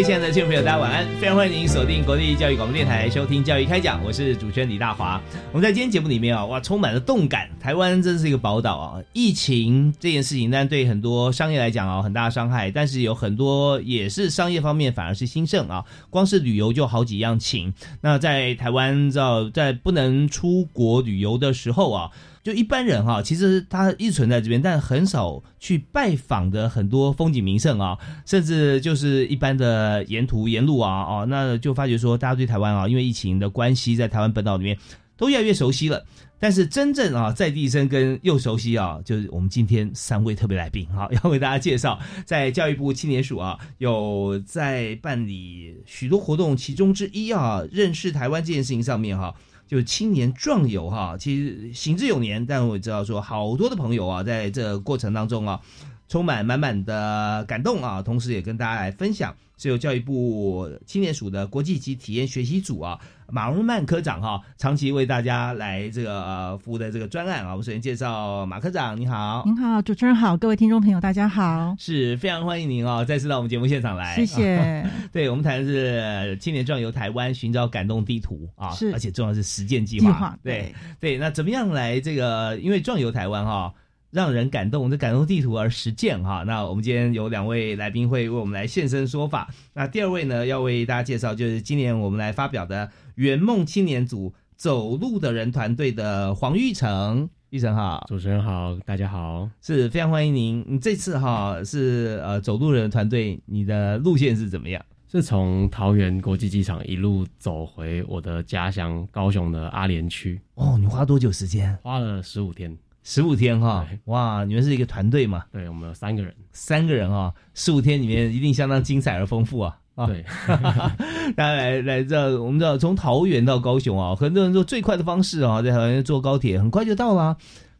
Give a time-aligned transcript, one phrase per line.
[0.00, 1.06] 位亲爱的听众朋友，大家晚安！
[1.20, 5.20] 非常欢迎您锁定国立教育广播电台收听《教育开讲》，我是主持人李大华。
[5.52, 7.50] 我们在今天节目里面啊，哇，充满了动感。
[7.60, 9.02] 台湾真是一个宝岛啊！
[9.12, 12.70] 疫情这件事情，但对很多商业来讲啊，很大的伤害。
[12.70, 15.84] 但是有很多也是商业方面反而是兴盛啊。
[16.08, 17.74] 光是旅游就好几样情。
[18.00, 22.10] 那在台湾，知道在不能出国旅游的时候啊。
[22.50, 34.76] 就一般人哈，其实他一直存在这边，但很少去拜访的很多风景名胜啊，甚至就是一般的沿途沿路啊，啊，那就发觉说，大家对台湾啊，因为疫情的关系，在台湾本岛里面
[35.16, 36.04] 都越来越熟悉了。
[36.42, 49.32] 但是真正啊，在地生根又熟悉啊，就是我们今天三位特别来宾哈， 要为大家介绍，在教育部青年署啊，有在办理许多活动，其中之一啊，认识台湾这件事情上面哈。
[49.70, 55.60] 就是青年壮游哈，其实行之有年，但我知道说好多的朋友啊，在这过程当中啊，
[56.10, 59.32] 充满满满的感动啊，同时也跟大家来分享。
[59.56, 67.50] 是由教育部青年署的国际级体验学习组啊，马荣曼科长哈，长期为大家来这个呃服务的这个专案啊。
[67.50, 74.90] 我们首先介绍马科长，你好，您好，主持人好，各位听众朋友大家好，是非常欢迎您哦，再次到我们节目现场来，谢谢。
[75.12, 81.18] 对我们谈的是青年壮游台湾，寻找感动地图啊，是，而且重要是实践计划，对对。
[81.18, 82.58] 那怎么样来这个？
[82.60, 83.72] 因为壮游台湾哈。
[84.10, 86.42] 让人感动，这感动地图而实践哈。
[86.46, 89.48] 那我们今天有两位来宾会为我们来现身说法。
[89.72, 97.30] 那第二位呢，要为大家介绍，就是今年我们来发表的圆梦青年组走路的人团队的黄玉成。
[97.50, 100.64] 玉成好，主持人好，大家好，是非常欢迎您。
[100.68, 104.80] 你这次哈是呃走路人团队，你的路线是怎么样？
[105.10, 110.40] 是从桃园国际机场一路走回我的家乡高雄的阿联区。
[110.54, 111.76] 哦，你花多久时间？
[111.82, 112.78] 花了十五天。
[113.02, 114.44] 十五天哈，哇！
[114.44, 115.44] 你们是一个团队嘛？
[115.50, 119.76] 对，我们有三个人，三个人哈，十五天里面一定相当精彩而丰富啊！
[120.06, 120.22] 对，
[121.34, 127.36] 大家来来这，我们知道从桃园到高雄啊，很多人说最快的方式啊，在桃园坐高铁很快就到了，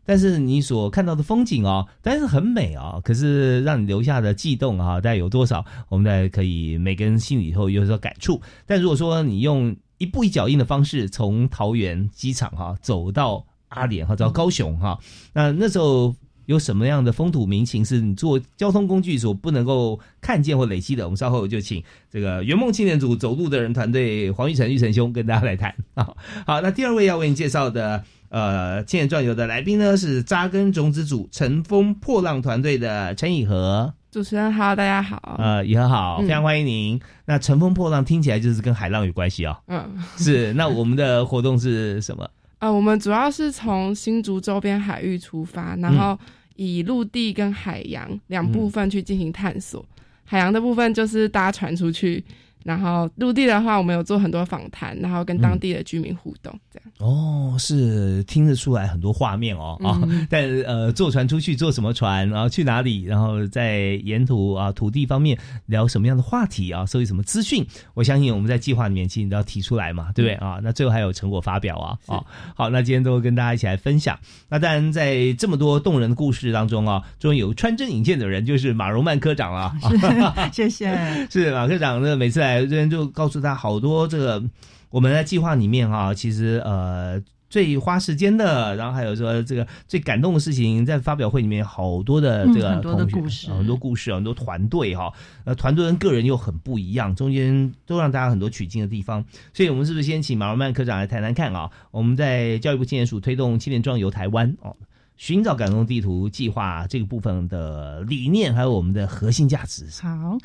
[0.07, 5.65] 但是你所看到的风景啊，但是很美啊，可是让你留下的悸动啊，大概有多少？
[5.91, 8.41] 我们大家可以每个人心里头有所感触。
[8.67, 13.45] 但如果说你用一步一脚印的方式从桃园机场哈走到。
[13.71, 14.97] 阿联哈，到高雄哈，
[15.33, 16.15] 那那时候
[16.47, 21.05] 有什么样的风土民情是你坐交通工具所不能够看见或累积的？
[21.05, 26.09] 我们稍后就请这个圆梦青年组走路的人团队黄玉成玉成兄跟大家来谈啊。
[26.47, 33.95] 好，那第二位要为你介绍的呃青年壮游的来宾呢是扎根种子组乘风破浪团队的陈以和。
[34.11, 35.37] 主持人好，大家好。
[35.39, 37.01] 呃，以和好，非常欢迎您。
[37.27, 39.57] 那乘风破浪听起来就是跟海浪有关系哦。
[39.69, 39.89] 嗯，
[40.19, 40.53] 是。
[40.55, 42.29] 那我们的活动是什么？
[42.61, 46.19] 呃，我们主要是从新竹周边海域出发，然后
[46.57, 49.85] 以陆地跟海洋两部分去进行探索。
[50.25, 52.23] 海洋的部分就是搭船出去。
[52.65, 56.91] 然后陆地的话，我们有做很多访谈，然后跟当地的居民互动，这样。
[56.99, 59.99] 哦，是听得出来很多画面哦啊！
[60.29, 67.67] 但呃，坐船出去坐什么船，然后去哪里，然后在沿途啊土地方面聊什么样的话题啊，收集什么资讯？
[67.95, 70.61] 我相信我们在计划里面其实都要提出来嘛，对不对啊？
[70.63, 72.23] 那最后还有成果发表啊啊！
[72.55, 74.19] 好，那今天都跟大家一起来分享。
[74.51, 79.75] 那当然，在这么多动人的故事当中啊，终于有穿针引线的人，就是马荣曼科长了。
[80.53, 80.95] 谢谢，
[81.33, 82.50] 是马科长，那每次来。
[82.59, 84.43] 这边就告诉他好多这个
[84.89, 95.13] 我们在计划里面哈，其实呃最花时间的，然后还有说这个最感动的事情，在发表会里面好多的这个很多的故事，很多故事，很多团队哈，
[95.45, 101.71] 呃团队跟个人又很不一样，中间都让大家很多取经的地方，所以我们是不是先请马文曼科长来谈谈看啊？
[101.91, 104.77] 我们在教育部青年署推动青年壮游台湾哦。
[105.17, 109.85] 寻找感动地图计划这个部分的理念，还有我们的核心价值。
[110.01, 110.39] 好好。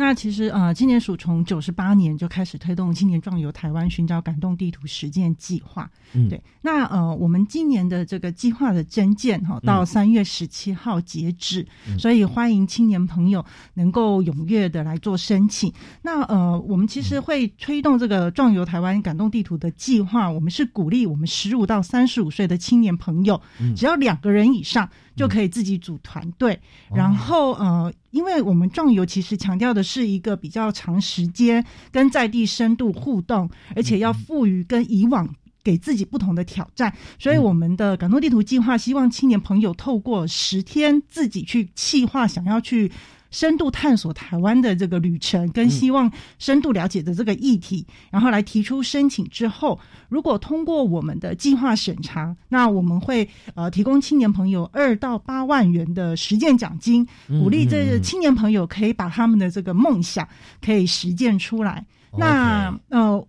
[0.00, 5.90] 那其实呃，青年署从九十八年就开始推动青年壮游台湾寻找感动地图实践计划。
[6.12, 6.40] 嗯，对。
[6.62, 11.66] 那呃，我们今年的这个计划的征件哈，到三月十七号截止，
[11.98, 15.72] 所以欢迎青年朋友能够踊跃的来做申请。
[16.00, 23.42] 那呃，我们其实会推动这个壮游台湾感动地图的计划，我们是鼓励我们十五到三十五岁的青年朋友，
[23.76, 26.58] 只要两个人以上就可以自己组团队，
[26.94, 27.92] 然后呃。
[28.10, 31.62] 因为我们壮游其实强调的是一个比较长时间
[31.92, 35.28] 跟在地深度互动，而且要赋予跟以往
[35.62, 42.90] 给自己不同的挑战，所以我们的感动地图计划希望青年朋友透过十天自己去计划，想要去。
[43.30, 49.78] 深度探索台湾的这个旅程，跟希望深度了解的这个议题，然后来提出申请之后，
[50.08, 60.26] 如果通过我们的计划审查，那我们会呃提供青年朋友二到八万元的实践奖金，鼓励这青年朋友可以把他们的这个梦想
[60.64, 61.84] 可以实践出来。
[62.16, 63.26] 那呃。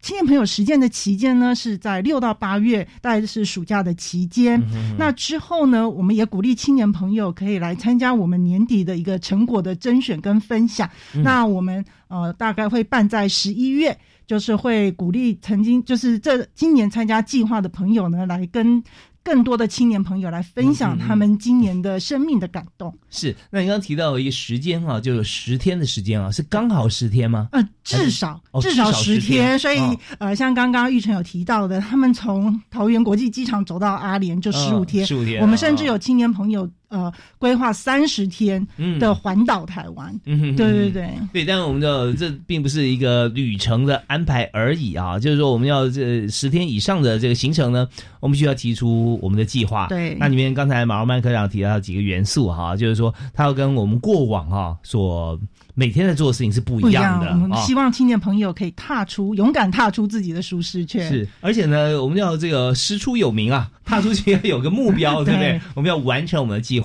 [0.00, 4.62] 青年朋友实践的期间呢，是在六到八月，大概是暑假的期间。
[4.98, 10.88] 那之后呢，我们也鼓励青年朋友可以来参加我们年底的一个成果的甄选跟分享。
[11.24, 18.82] 那我们呃，大概会办在十一月，就是会鼓励曾经就是这今年参加计划的朋友呢，来跟。
[19.24, 22.92] 更多的青年朋友来分享他们今年的生命的感动。
[23.10, 27.48] 是，那你刚刚提到一个时间啊，就有十天的时间啊，是刚好十天吗？
[27.52, 29.58] 呃，至少至少十天。
[29.58, 29.78] 所以
[30.18, 35.40] 呃，像刚刚玉成有提到的，他们从桃园国际机场走到阿联就十五天，十五天。
[35.40, 36.68] 我们甚至有青年朋友。
[36.92, 38.64] 呃，规划三十天
[39.00, 47.88] 的环岛台湾，嗯对对对对，但是我们的这并不是一个旅程的安排而已啊，就是说我们要这十天以上的这个行程呢，
[48.20, 49.86] 我们需要提出我们的计划。
[49.88, 55.40] 对，那里面刚才马龙曼科长提到几个元素哈，就是说他要跟我们过往哈所。
[55.74, 57.30] 每天在做的事情是不一样的。
[57.30, 61.08] 我们希望青年朋友可以踏出，勇敢踏出自己的舒适圈。
[61.08, 65.58] 是，而且呢，我们要这个师出有名啊，踏出去要有个目标， 对不对？
[65.74, 66.81] 我们要完成我们的计划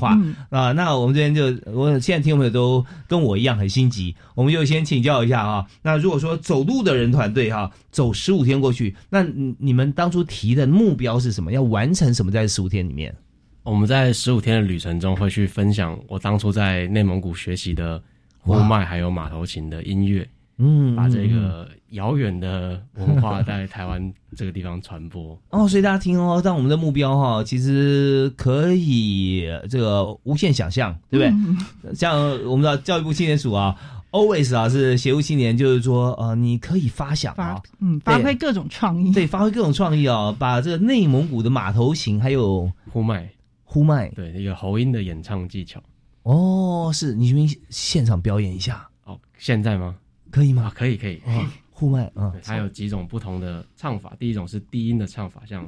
[0.50, 0.72] 啊。
[0.74, 5.66] 那我们这边就，我现在听众朋友都跟我一样很心急，我们就先请教一下啊。
[5.82, 9.24] 那如果说走路的人团队哈，走十五天过去，那
[9.58, 11.52] 你们当初提的目标是什么？
[11.52, 13.16] 要完成什么在十五天里面？
[13.64, 18.02] 我们在十五天的旅程中会去分享我当初在内蒙古学习的。
[18.40, 20.26] 呼麦还有马头琴的音乐，
[20.60, 31.38] 嗯，把这个遥远的文化在台湾这个地方传播 哦，所以大家听哦，但我们的目标哈，其实可以这个无限想象，对不
[31.84, 31.96] 对？
[31.96, 32.20] 像
[32.50, 33.76] 我们的教育部青年署啊
[34.12, 43.30] ，always 啊是协助青年，就是说呃，你可以发想啊，嗯，发挥各种创意，对，发挥各种创意啊，把这个内蒙古的马头琴还有呼麦，
[43.64, 45.80] 呼麦，对，一个喉音的演唱技巧。
[46.24, 48.88] 哦，是你愿意现场表演一下？
[49.06, 49.96] 哦，现在吗？
[50.38, 50.72] 可以吗？
[50.76, 51.20] 可以，可以。
[51.26, 54.14] 哦，呼麦啊，它有几种不同的唱法。
[54.20, 55.68] 第一种是低音的唱法，像，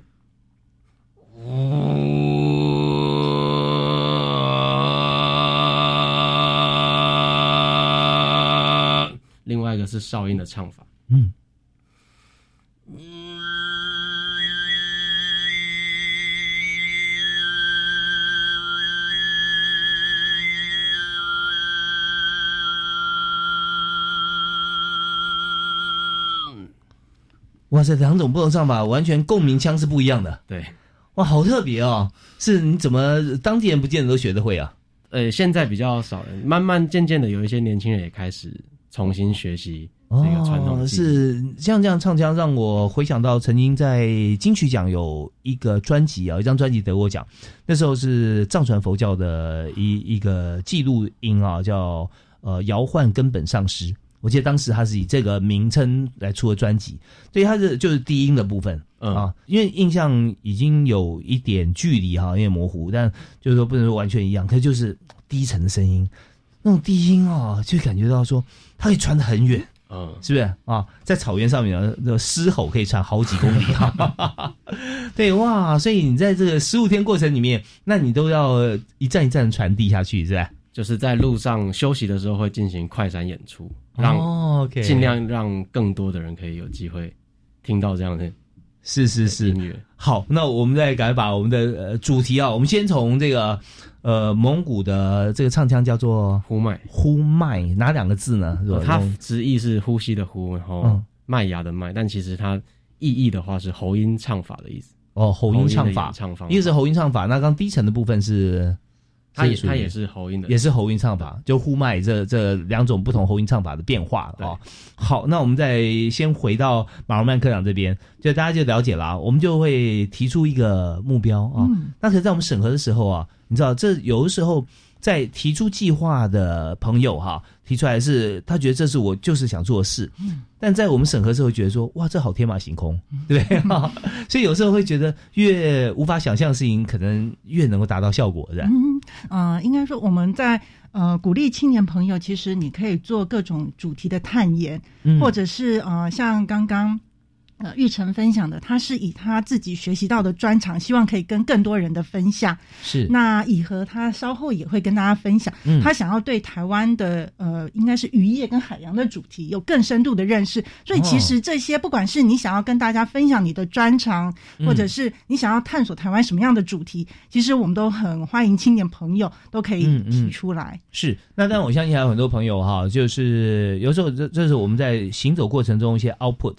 [9.45, 11.33] 另外一个是哨音的唱法，嗯。
[27.69, 30.39] 哇塞，两种不同唱法，完全共鸣腔是不一样的。
[30.47, 30.65] 对，
[31.15, 32.09] 哇，好特别哦！
[32.39, 34.73] 是你怎么当地人不见得都学得会啊？
[35.11, 38.51] 呃，现在比较少，慢慢渐渐的有一些年轻人也开始
[38.91, 40.87] 重新学习这个传统。
[40.87, 44.07] 是像这样唱腔，让我回想到曾经在
[44.39, 47.25] 金曲奖有一个专辑啊，一张专辑得过奖，
[47.65, 52.09] 那时候是藏传佛教的一一个记录音啊，叫
[52.41, 53.93] 呃摇换根本上师。
[54.21, 56.99] 我记得当时他是以这个名称来出的专辑，
[57.31, 64.97] 对，他是就是低音的部分啊，因为印象已经有一点距离哈，有点模糊，但就是说不能说完全一样，可就是
[65.27, 66.09] 低沉的声音，
[66.61, 68.43] 那种低音啊，就感觉到说
[68.77, 70.85] 它可以传得很远，嗯，是不是啊？
[71.03, 73.63] 在草原上面啊，那狮吼可以传好几公里，
[75.15, 78.59] 对哇，所以你在这个十五天过程里面，那你都要
[78.97, 80.49] 一站一站传递下去，是吧？
[80.71, 83.69] 就是在路上休息的时候会进行快闪演出。
[83.97, 87.13] 让尽量让更多的人可以有机会
[87.61, 88.31] 听到这样的，
[88.81, 89.77] 是是是音乐。
[89.97, 93.59] 好，那我们再赶快把我们的呃主题啊，我们先从这个
[94.01, 98.57] 呃蒙古的这个唱腔叫做呼麦，呼麦哪两个字呢？
[98.85, 102.55] 它直译是呼吸的呼，然后麦芽的麦，但其实它
[102.99, 104.95] 意义的话是喉音唱法的意思。
[105.15, 106.13] 哦，喉音唱法，
[106.47, 108.77] 一个是喉音唱法，那刚低沉的部分是。
[109.39, 114.59] 它也它也是喉音的，也是喉音唱法，就呼麦这这两种不同喉音唱法的变化哦。
[114.95, 115.81] 好，那我们再
[116.11, 121.67] 先回到马龙曼科长这边，就大家就了解了啊，我们就会提出一个目标啊。
[121.99, 124.65] 那可是在我们审核的时候啊，你知道这有的时候。
[124.99, 130.11] 在提出计划的朋友哈，提出来是他觉得这是我就是想做的事，
[130.59, 133.61] 但在我们审核时候觉得说哇，这好天马行空，对不对？
[134.27, 138.67] 所以有时候会觉得越无法想象的事情，可能越能够达到效果，是吧？
[138.69, 144.81] 嗯，呃，应该说我们在呃鼓励青年朋友，其实你可以做各种主题的探研，
[145.19, 146.99] 或者是呃像刚刚。
[147.59, 152.57] 呃，玉成分享的，他是以他自己学习到的专长，希望可以跟更多人的分享。
[152.81, 160.63] 是，那以和他稍后也会跟大家分享，他想要对台湾的呃，应该是渔业跟海洋的主题有更深度的认识。
[160.85, 164.33] 所以其实这些，不管是你想要跟大家分享你的专长，
[164.65, 170.79] 或者是你想要探索台湾什么样的主题，其实我们都很欢迎青年朋友都可以提出来。
[170.93, 176.55] 是，那但我相信还有很多朋友哈，就是有时候这这是我们在行走过程中一些 output。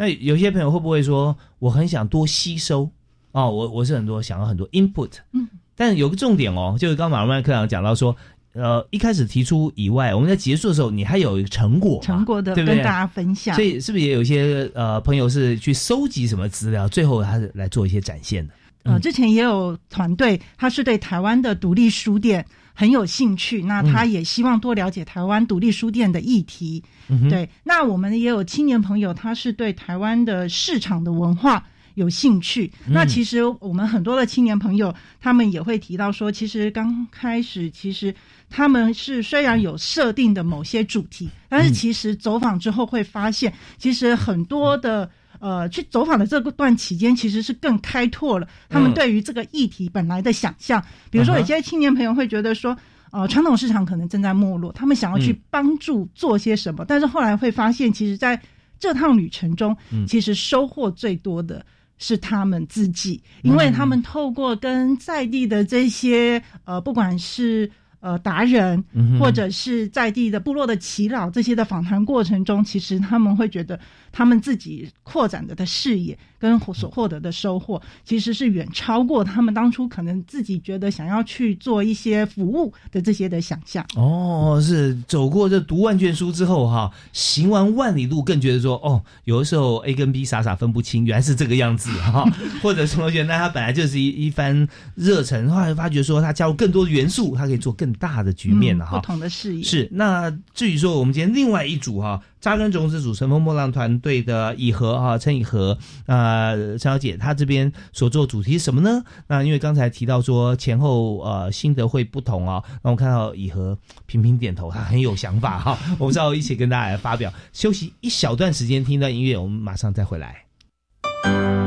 [0.00, 2.90] 那有些朋友会不会说，我很想多吸收？
[3.32, 8.16] 哦，我我是很多想要很多 input，嗯，但有个重点哦，就是刚马龙麦科长讲到说，
[8.54, 18.54] 呃，一开始提出以外，我们在结束的时候，你还有一个成果，成果的跟大家分享，所以是不是也有一些呃朋友是去收集什么资料，最后他是来做一些展现的？
[18.84, 22.42] 呃，之前也有团队，他是对台湾的独立书店。
[22.80, 26.82] 很有兴趣，那他也希望多了解台湾独立书店的议题。
[27.10, 31.62] 嗯对，那我们也有青年朋友，他是对台湾的市场的文化
[31.96, 32.72] 有兴趣。
[32.88, 38.14] 那其实我们很多的青年朋友，他们也会提到说，其实刚开始，其实
[38.48, 45.10] 他们是虽然有设定的某些主题，但是其实走访之后会发现，其实很多的。
[45.40, 50.80] 呃，去走访的这段期间，其实是更开拓了他们对于这个议题本来的想象。
[51.10, 52.76] 比如说，有些青年朋友会觉得说，
[53.10, 56.84] 呃，传统市场可能正在没落，他们想要去帮助做些什么。
[56.86, 58.40] 但是后来会发现，其实在
[58.78, 61.64] 这趟旅程中，其实收获最多的
[61.98, 67.70] 是他们自己，因为他们透过跟在地的这些呃，不管是。
[68.02, 68.82] 呃，达人
[69.18, 73.78] 或者是在地的部落的耆老，这些的访谈过程中，其实他们会觉得
[74.10, 83.84] 他们自己扩展的的视野跟所获得的收获，其实是远超过他们当初可能自己觉得想要去做一些服务的这些的想象。
[83.94, 92.24] 哦，是走过这读万卷书之后哈，行完万里路，更觉得说哦，有的时候 A 跟 B 傻傻分不清，原来是这个样子哈。
[92.62, 97.90] 或者说，原来他本来就是一一番热忱，后来发觉说他加入更多的元素，他可以做更。
[98.00, 99.86] 大的局面了哈，不同的视野是。
[99.92, 109.02] 那至于说我们今天另外一组哈，扎根种子组乘风破浪团队的以和哈，陈以和啊，陈小姐她这边所做主题是什么呢？
[109.26, 117.32] 那因为刚才提到说前后呃心得会不同啊，那我看到以和频频点头，她很有想法哈，我们稍后一起跟大家来发表。
[117.52, 121.59] 休息一小段时间，听一段音乐，我们马上再回来。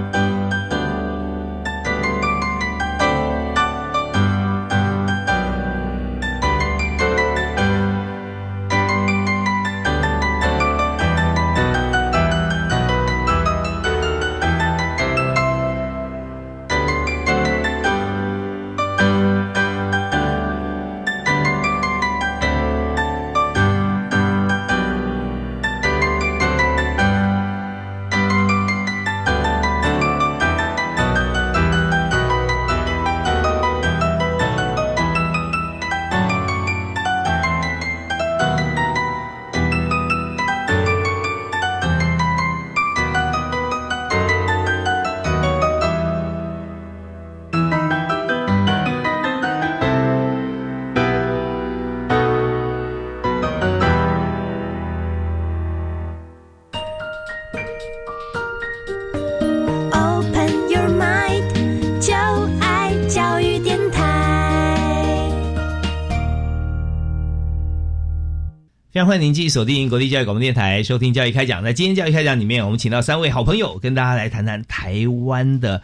[69.05, 71.62] 欢迎您继续锁定国立教育广播电台，收听教育开讲。
[71.62, 75.81] 在今天教育开讲里面，我们请到三位好朋友，跟大家来谈谈台湾的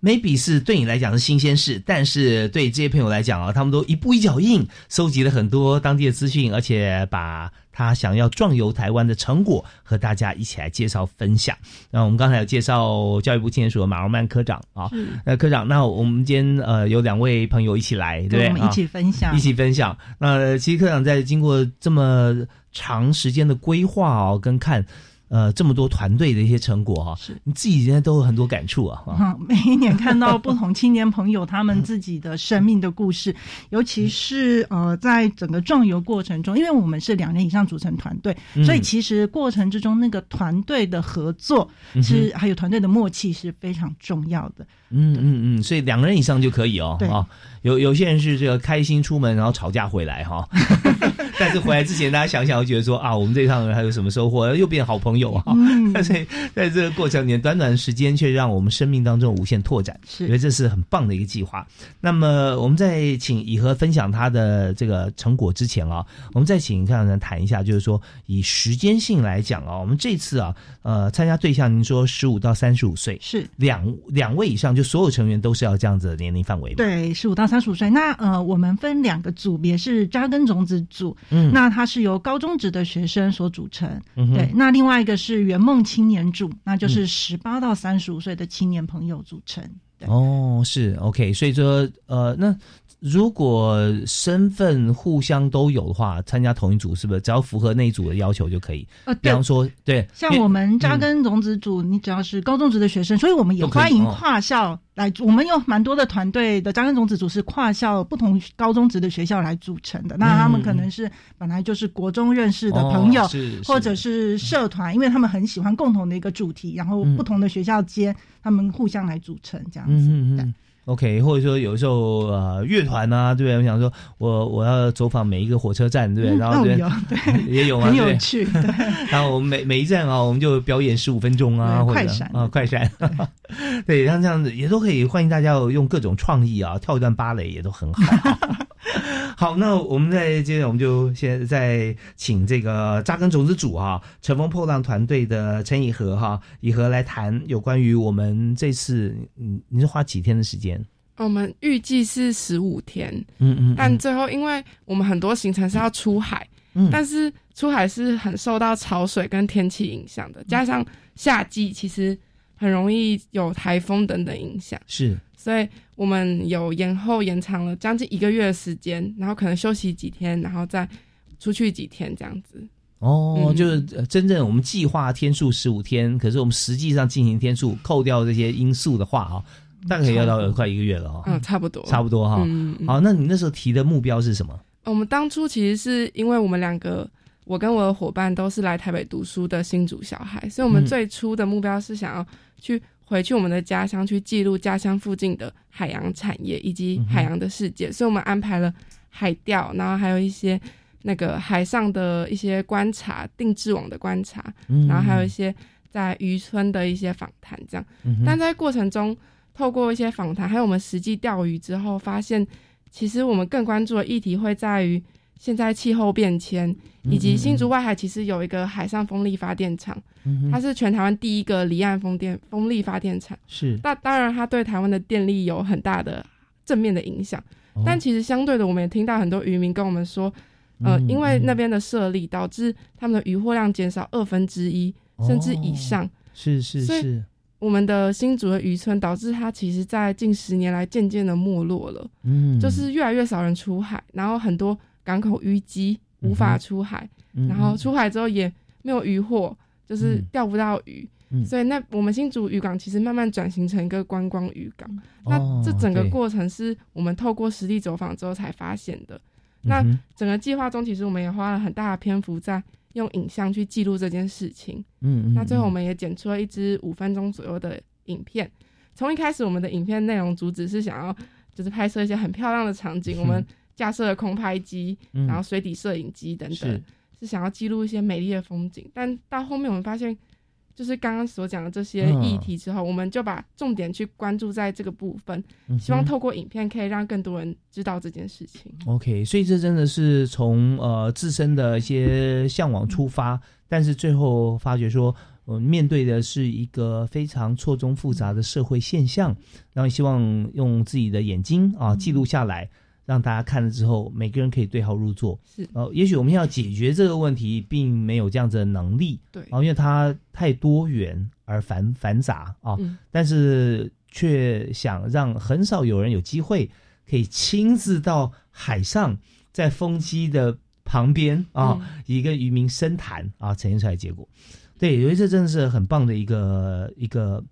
[0.00, 11.56] ，maybe 是对你来讲是新鲜事，但是对这些朋友来讲啊，他们都一步一脚印，收集了很多当地的资讯，而且把他想要壮游台湾的成果和大家一起来介绍分享。
[11.90, 14.88] 那我们刚才有介绍教育部青年署的马荣曼科长啊，
[15.24, 19.96] 那科长，那我们今天呃有两位朋友一起来，对我们一起分享，一起分享。
[20.18, 24.84] 那其实科长在经过这么长时间的规划哦，跟看，
[25.28, 29.02] 呃这么多团队的一些成果哈，是你自己现在都有很多感触啊。
[29.06, 33.34] 哈，每一年看到不同青年朋友他们自己的生命的故事，
[33.70, 41.68] 尤其是呃，在整个壮游过程中，因为我们是两人以上组成团队，所以其实过程之中那个团队的合作
[42.02, 44.66] 是还有团队的默契是非常重要的。
[44.90, 46.96] 嗯嗯嗯，所以两个人以上就可以哦。
[46.98, 47.26] 对啊，
[47.62, 50.48] 有有些人是这个开心出门，然后吵架回来哈。
[51.38, 54.54] 但是回来之前，大家想想，觉得说啊，我们这趟还有什么收获？
[54.54, 55.44] 又变好朋友啊。
[55.94, 56.12] 但是
[56.54, 61.66] 在这个过程里面，短短的时间却让我们生命当中无限拓展，是觉得这是很棒的一个计划。
[61.98, 66.04] 那么，我们在请以和分享他的这个成果之前啊，
[66.34, 76.74] 我们再请看人谈一下，就是说以时间性来讲啊，我们这次啊，呃，参加对象，您说十五到三十五岁，是两两位以上，就所有成员都是要这样子的年龄范围。
[76.74, 77.88] 对，十五到三十五岁。
[77.90, 83.88] 那呃，我们分两个组别，是扎根种子组，嗯，那它是由高中职的学生所组成。
[84.16, 89.62] 嗯对，那另外一个是圆梦青年组，那就是十八到三十五岁的青年朋友组成。
[89.98, 92.56] 对哦，是 OK，所以说呃，那
[93.00, 98.86] 如果身份互相都有的话，参加同一组是不是只要符合那一组的要求就可以？
[99.22, 105.10] 比方，说，对，像我们扎根种子组，你只要是高中职的学生，所以我们也欢迎哦跨校来。
[105.18, 110.18] 我们有蛮多的团队的扎根种子组是跨校不同高中职的学校来组成的。
[110.18, 120.06] 那他们可能是本来就是国中认识的朋友，哦是或者是社团，因为他们很喜欢共同的一个主题，然后嗯不同的学校间他们互相来组成这样子。
[120.10, 120.54] 嗯嗯。
[120.86, 123.58] OK，或者说有时候呃乐团啊，对不对？
[123.58, 126.38] 我想说我我要走访每一个火车站，对不对？
[126.38, 128.62] 然后哦对有对， 也有啊，很有趣，对。
[129.10, 132.90] 然后我们每每一站啊，我们就表演十五分钟啊，或者快闪啊快闪，
[133.86, 138.02] 对，像这样子也都可以，欢迎大家用各种创意啊，跳一段芭蕾也都很好。
[139.40, 150.84] 好，那我们再接着，我们就现在请这个扎根种子组啊、乘风破浪团队的陈以和哈、以和来谈有关于我们这次，嗯，你是花几天的时间？
[151.16, 156.90] 我们预计是十五天，嗯嗯，但最后因为我们很多行程是要出海，嗯。
[156.92, 162.14] 但是出海是很受到潮水跟天气影响的，加上夏季其实
[162.56, 170.86] 很容易有台风等等影响，是所以我们有延后延长了将近一个月的时间，然后可能休息几天，然后再
[171.38, 172.62] 出去几天这样子。
[172.98, 173.56] 哦，嗯。
[173.56, 179.42] 就是呃真正我们计划天数十五天，可是我们实际上进行天数扣掉这些因素的话啊，
[179.88, 182.46] 大概要到快一个月了哈、嗯，差不多，差不多哈、
[182.86, 184.60] 好，那你那时候提的目标是什么？
[184.84, 187.08] 我们当初其实是因为我们两个，
[187.44, 190.86] 我跟我的伙伴都是来台北读书的新竹小孩，所以我们嗯。
[190.86, 192.26] 最初的目标是想要
[192.58, 198.72] 去回去我们的家乡，去记录家乡附近的海洋产业以及海洋的世界，所以我们安排了
[199.08, 200.58] 海钓，然后还有一些
[201.02, 205.52] 那个海上的一些观察、定制网的观察，嗯然后还有一些
[205.90, 207.84] 在渔村的一些访谈，这样。
[208.04, 209.16] 嗯但在过程中，
[209.52, 212.46] 透过一些访谈，还有我们实际钓鱼之后，发现
[212.92, 215.02] 其实我们更关注的议题会在于
[215.40, 223.36] 现在气候变迁，以及新竹外海其实有一个海上风力发电厂，嗯它是全台湾第一个离岸风电风力发电厂。
[223.48, 226.24] 是，那当然，它对台湾的电力有很大的
[226.66, 227.42] 正面的影响。
[227.72, 230.30] 哦但其实相对的，我们也听到很多渔民跟我们说，
[230.84, 234.94] 呃，嗯因为那嗯边的设立导致他们的渔获量减少二分之一，
[235.26, 236.06] 甚至以上。
[236.34, 237.24] 是是所以是，
[237.58, 244.78] 我们的新竹的渔村导致它其实，在近十年来渐渐的没落了，嗯，就是越来越少人出海，然后很多
[245.10, 250.24] 港口淤积无法出海，嗯，然后出海之后也没有渔获，就是嗯。
[250.30, 251.08] 钓不到鱼。
[251.30, 251.44] 嗯。
[251.44, 254.88] 所以那我们新竹渔港其实慢慢转型成一个观光渔港，
[255.26, 259.20] 那哦这整个过程是我们透过实地走访之后才发现的。
[259.62, 259.84] 那
[260.16, 262.62] 整个计划中，其实我们也花了很大的篇幅在
[262.94, 264.84] 用影像去记录这件事情。
[265.00, 268.50] 嗯嗯，那最后我嗯们也剪出了一支五分钟左右的影片。
[268.94, 271.14] 从一开始，我们的影片内容主旨是想要
[271.54, 273.44] 就是拍摄一些很漂亮的场景，我们
[273.80, 275.26] 架设了空拍机，嗯。
[275.26, 276.82] 然后水底摄影机等等，是。
[277.18, 278.90] 是想要记录一些美丽的风景。
[278.92, 280.16] 但到后面我们发现，
[280.74, 282.22] 就是刚刚所讲的这些嗯。
[282.22, 285.42] 议题之后，我们就把重点去关注在这个部分，
[285.78, 288.70] 希望透过影片可以让更多人知道这件事情。
[288.86, 295.14] OK，所以这真的是从呃自身的一些向往出发，但是最后发觉说，
[295.44, 299.36] 我们，面对的是一个非常错综复杂的社会现象，
[299.74, 302.70] 然后希望用自己的眼睛啊记录下来，
[303.10, 305.36] 让大家看了之后，每个人可以对号入座。
[305.44, 305.68] 是。
[305.72, 309.42] 呃，也许我们要解决这个问题，并没有这样子的能力，对。
[309.50, 312.96] 啊，因为它太多元而繁繁杂啊，嗯。
[313.10, 316.70] 但是却想让很少有人有机会
[317.04, 319.18] 可以亲自到海上，
[319.52, 324.28] 在风机的旁边啊，一个渔民深谈啊，呈现出来的结果。
[324.78, 327.42] 对，有一次真的是很棒的一个一个，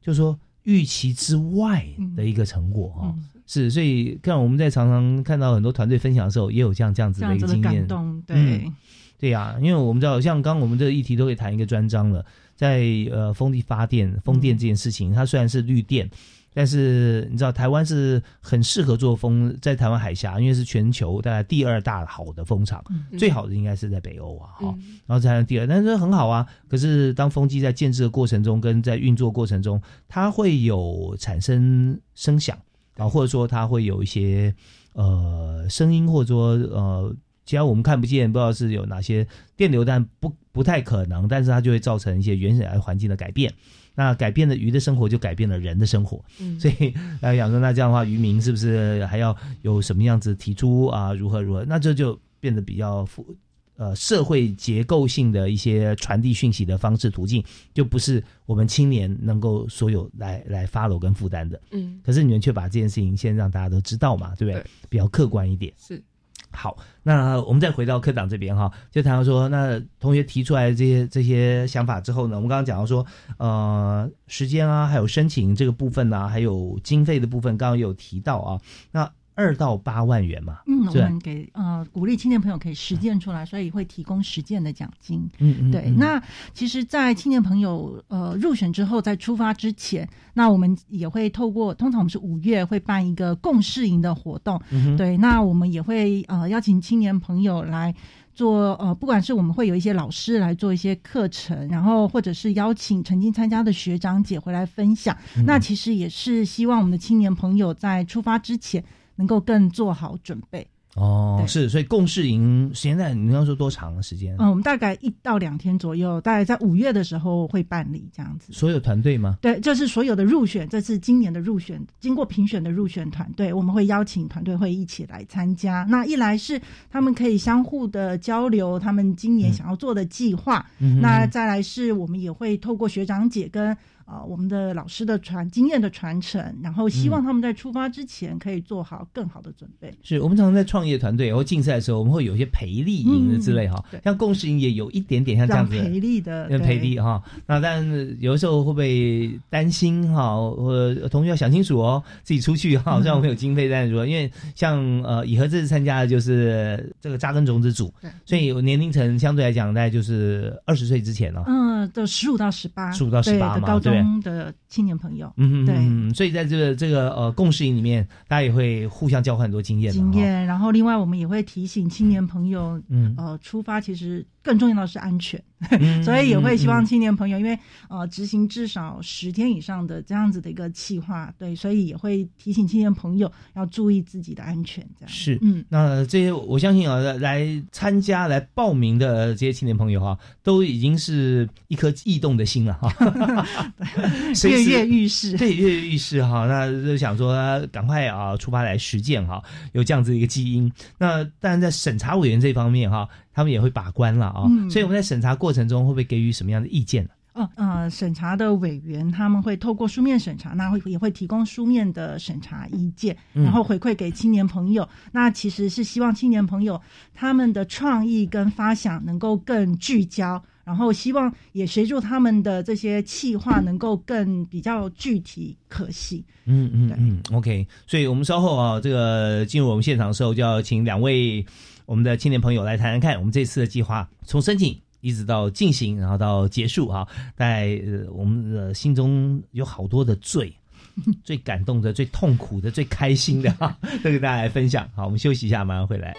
[0.00, 1.84] 就是说预期之外
[2.16, 3.12] 的一个成果哈。
[3.52, 7.84] 是，所以看我们在常常看到很多团队分享的时候，也有像这样子的一个经验。
[8.24, 8.70] 对，
[9.18, 16.08] 对呀，因为我们知道，像刚我们这个议题都可以谈一个专章了，在呃风力发电、风电这件事情，它虽然是绿电。
[16.52, 22.82] 但是你知道，台湾是很适合做风，在台湾海峡，因为是全球大概第二大好的风场，
[23.16, 24.74] 最好的应该是在北欧啊，哈，
[25.06, 26.44] 然后才第二，但是很好啊。
[26.68, 32.58] 可是当风机在建制的过程中，跟在运作过程中，它会有产生声响
[33.00, 34.54] 啊，或者说它会有一些
[34.92, 43.52] 呃声音，或者说呃，其他我们看不见，不知道是有哪些电流，但不不太可能，但是它就会造成一些原始环境的改变。
[43.94, 46.22] 那改变了鱼的生活，就改变了人的生活。
[46.40, 51.12] 嗯，所以来讲说，那这样的话，渔民是不是还要有什么样子提出啊？
[51.12, 51.64] 如何如何？
[51.64, 53.26] 那这就变得比较复
[53.80, 61.58] 呃社会结构性的一些传递讯息的方式途径，就不是我们青年能够所有来来 follow 跟负担的。
[61.70, 64.62] 嗯，可是你们却把这件事情先让大家都知道嘛，对不对？
[64.90, 65.72] 比较客观一点。
[65.78, 66.02] 是。
[66.52, 73.06] 好，那我们再回到科长这边哈，就谈到说，那同学提出来这些这些想法之后呢，我们刚刚讲到说，
[73.38, 79.10] 呃，时间啊，还有申请这个部分呢，还有经费的部分，刚刚有提到啊，那。
[79.40, 85.26] 二到八万元嘛，嗯，我们给呃鼓励青年朋友可以实践出来，所以会提供实践的奖金。
[85.38, 85.90] 嗯嗯，对。
[85.96, 86.22] 那
[86.52, 94.60] 其实，在青年朋友呃入选之后，在出发之前，那我们也会透过，通常我们是五月会办一个共事营的活动。
[94.98, 97.94] 对，那我们也会呃邀请青年朋友来
[98.34, 105.16] 做呃，不管是我们会有一些老师来做一些课程，然后或者是邀请曾经参加的学长姐回来分享。
[105.46, 108.84] 那其实也是希望我们的青年朋友在出发之前。
[109.20, 114.34] 能够更做好准备哦，是，所以共事营现在你要说多长的时间？
[114.38, 118.50] 嗯，我们大概一到两天左右，大概在五月的时候会办理这样子。
[118.52, 119.36] 所有团队吗？
[119.42, 125.86] 对，就是所有的入选，这是今年的入选，经过评选的入选团队，我们会邀请团队会一起来参加。
[125.88, 126.58] 那一来是
[126.90, 130.64] 他们可以相互的交流，他们今年想要做的计划；
[131.00, 133.76] 那再来是我们也会透过学长姐跟。
[134.10, 139.94] 啊，我们的老师的传经验的传承，然后希望他们在出发之前可以做好更好的准备。
[140.02, 147.22] 是我们常常在创业团队或竞赛的时候，我们会有一些培力营的之类哈，像共识营也有一点点像这样子培力的，培力哈。
[147.46, 147.86] 那但
[148.18, 150.34] 有的时候会不会担心哈？
[150.34, 157.94] 或同学要想清楚哦，自己出去哈，虽然我们有经费但是说，因为像呃以和这次参加的就是这个扎根种子组，
[158.26, 161.44] 所以有年龄层相对来讲大概就是二十岁之前了。
[161.46, 164.04] 嗯，就十五到十八，十五到十八嘛，对。
[164.22, 170.46] 的青年朋友，嗯嗯，对，所以在这个这个呃共识营里面，大家也会互相交换很多经验，经验。
[170.46, 175.42] 然后另外我们也会提醒青年朋友，嗯，呃，出发其实更重要的是安全，
[176.02, 184.82] 所以也会希望青年朋友，因为呃执行至少十天以上的这样子的一个计划，对，所以也会提醒青年朋友要注意自己的安全。
[184.98, 193.46] 这样是，嗯，那这些我相信啊，来参加来报名的这些青年朋友哈，都已经是一颗异动的心了哈。
[194.48, 197.34] 跃跃欲试，对，跃跃欲试哈，那就想说
[197.70, 200.72] 赶快啊出发来实践哈，有这样子一个基因。
[200.98, 204.48] 那当然在审查委员这方面哈，他们也会把关了啊。
[204.70, 207.10] 所以我们在审查过程中会不会给予什么样的意见呢？
[207.32, 214.86] 哦，呃，审查的委员他们会透过书面审查，那会也会提供书面的审查意见，然后回馈给青年朋友。
[215.12, 216.80] 那其实是希望青年朋友
[217.14, 220.42] 他们的创意跟发想能够更聚焦。
[220.62, 226.22] 然后希望也协助他们的这些企划能够更比较具体可行。
[226.44, 227.66] 嗯嗯嗯，OK。
[227.88, 231.44] 所以我们稍后啊，这个进入我们现场的时候，就要请两位
[231.90, 240.54] 我们的青年朋友来谈谈看，我们这次的计划从申请一直到进行，然后到结束哈，在我们的心中有好多的最
[241.24, 244.88] 最感动的、最痛苦的、最开心的哈， 都给大家来分享。
[244.94, 246.14] 好，我们休息一下，马上回来。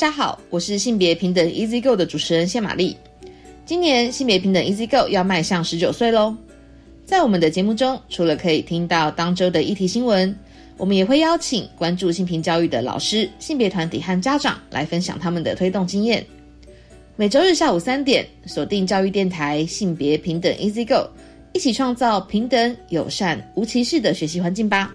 [0.00, 2.96] 大家好，我是性别平等 Easy Go 的主持人谢玛丽。
[3.66, 6.34] 今年性别平等 Easy Go 要迈向十九岁喽。
[7.04, 10.34] 在我们的节目中，除了可以听到当周的议题新闻，
[10.78, 16.24] 我们也会邀请关注性平教育的老师、性别团体和家长来分享他们的推动经验。
[17.16, 21.10] 每周日下午三点，锁定教育电台性别平等 Easy Go，
[21.52, 24.94] 一起创造平等、友善、无歧视的学习环境吧。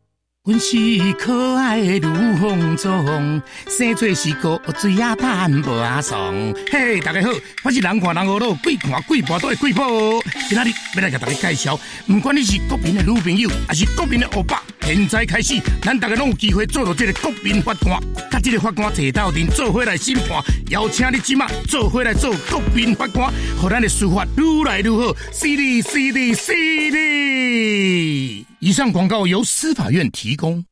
[0.43, 0.75] 阮是
[1.19, 6.33] 可爱的女风中，生做是个水啊盼无阿爽。
[6.71, 7.29] 嘿，大家好，
[7.63, 9.87] 我是人看人恶路，鬼看鬼跋倒的鬼宝。
[10.49, 18.01] 今仔日要来给大家介绍，不管你是国民的女朋友，还是国民的欧巴，现在开始，咱大家拢有机会做到这个国民法官。
[18.31, 25.15] 甲这个法官坐到阵，做伙来审判，邀请你即马做伙来做国民法官，让咱的司法愈来愈好。
[25.31, 28.47] 犀利，犀利，犀利！
[28.63, 30.63] 以上广告由司法院提供。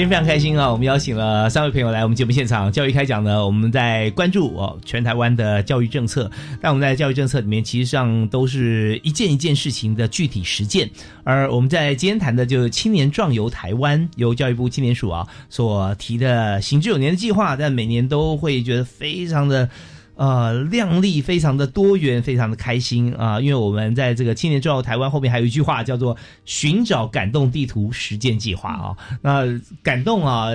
[0.00, 0.72] 今天非常开心啊！
[0.72, 2.72] 我们邀请了三位朋友来我们节目现场。
[2.72, 10.88] 教育开讲呢，我们在关注哦全台湾的教育政策，但我们在教育政策里面，其实上都是一件一件事情的具体实践。
[11.22, 19.68] 而我们在今天谈的就是青年壮游台湾，由教育部青年署啊所提的行之有年的计划，但每年都会觉得非常的。
[20.20, 23.40] 呃，靓丽，非常的多元，非常的开心啊！
[23.40, 28.94] 因为我们在这个青年重要台湾后面还有一句话叫做“寻找感动地图实践计划”啊。
[29.22, 29.46] 那
[29.82, 30.50] 感动啊，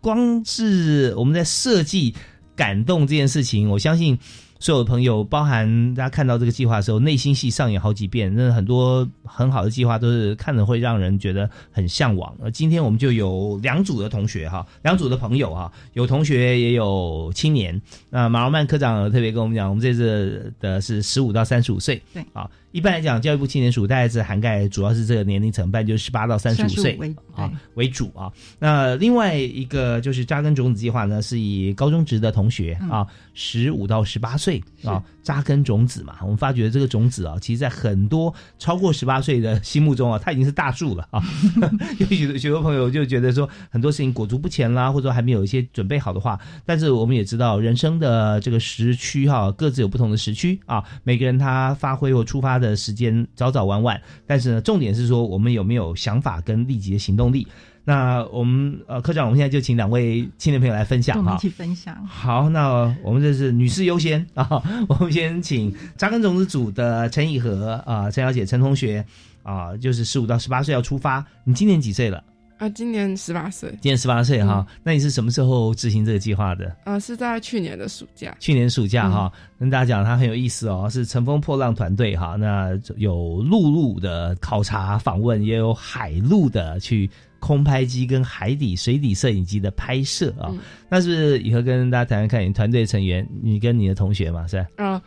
[0.00, 2.14] 光是我们在设计
[2.54, 4.16] 感动这件事情，我相信
[4.60, 8.32] 所有的朋友，包含大家看到这个计划的时候，内心戏上演好几遍。
[8.34, 12.36] 那很多很好的计划都是看着会让人觉得很向往。
[12.42, 17.80] 而今天我们就有两组的同学哈，两组的朋友哈，有同学也有青年。
[18.10, 22.48] 那马罗曼科长特别跟我们讲，我们这次的是十五到三十五岁，对啊。
[22.72, 26.96] 一般来讲，教育部青年署大概是涵盖主要是这个年龄层，半就是十八到三十五岁
[27.34, 28.30] 啊为主啊。
[28.60, 33.04] 那另外一个就是扎根种子计划呢，是以高中职的同学啊，
[33.34, 36.18] 十五到十八岁啊扎根种子嘛。
[36.22, 41.20] 我们发觉这个种子啊，其实在很多超过十八岁的心目中啊，它已经是大树了啊。
[41.98, 52.59] 有许多许多朋友就觉得说很多事情裹足不前啦，或者说还没有一些准备好的话，但是我们也知道人生的这个时区哈，各自有不同的时区啊，每个人他发挥或出发。
[52.60, 57.46] 的时间早早晚晚，但是呢，重点是说我们有没有想法跟立即的行动力。
[57.82, 62.06] 那我们呃，科长，我们现在就请两位青年朋友来分享哈，一起分享。
[62.06, 69.04] 好，那我们这是女士优先 啊，我们先请扎根种子组的陈以和啊，陈小姐、陈同学
[69.42, 71.24] 啊，就是十五到十八岁要出发。
[71.44, 72.22] 你今年几岁了？
[72.60, 73.70] 啊，今年十八岁。
[73.80, 76.76] 今年十八岁哈，那你是什么时候执行这个计划的？
[76.84, 78.36] 呃，是在去年的暑假。
[78.38, 82.36] 去年暑假哈，跟大家讲，它很有意思哦，是乘风破浪团队哈。
[82.38, 90.52] 那有陆路的考察访问，也有海陆的去空拍机跟海底水底摄影机的拍摄啊。
[90.90, 94.66] 那是以后跟大家谈谈看，你团队成员，你跟你的同学嘛，是吧？
[94.76, 95.00] 嗯，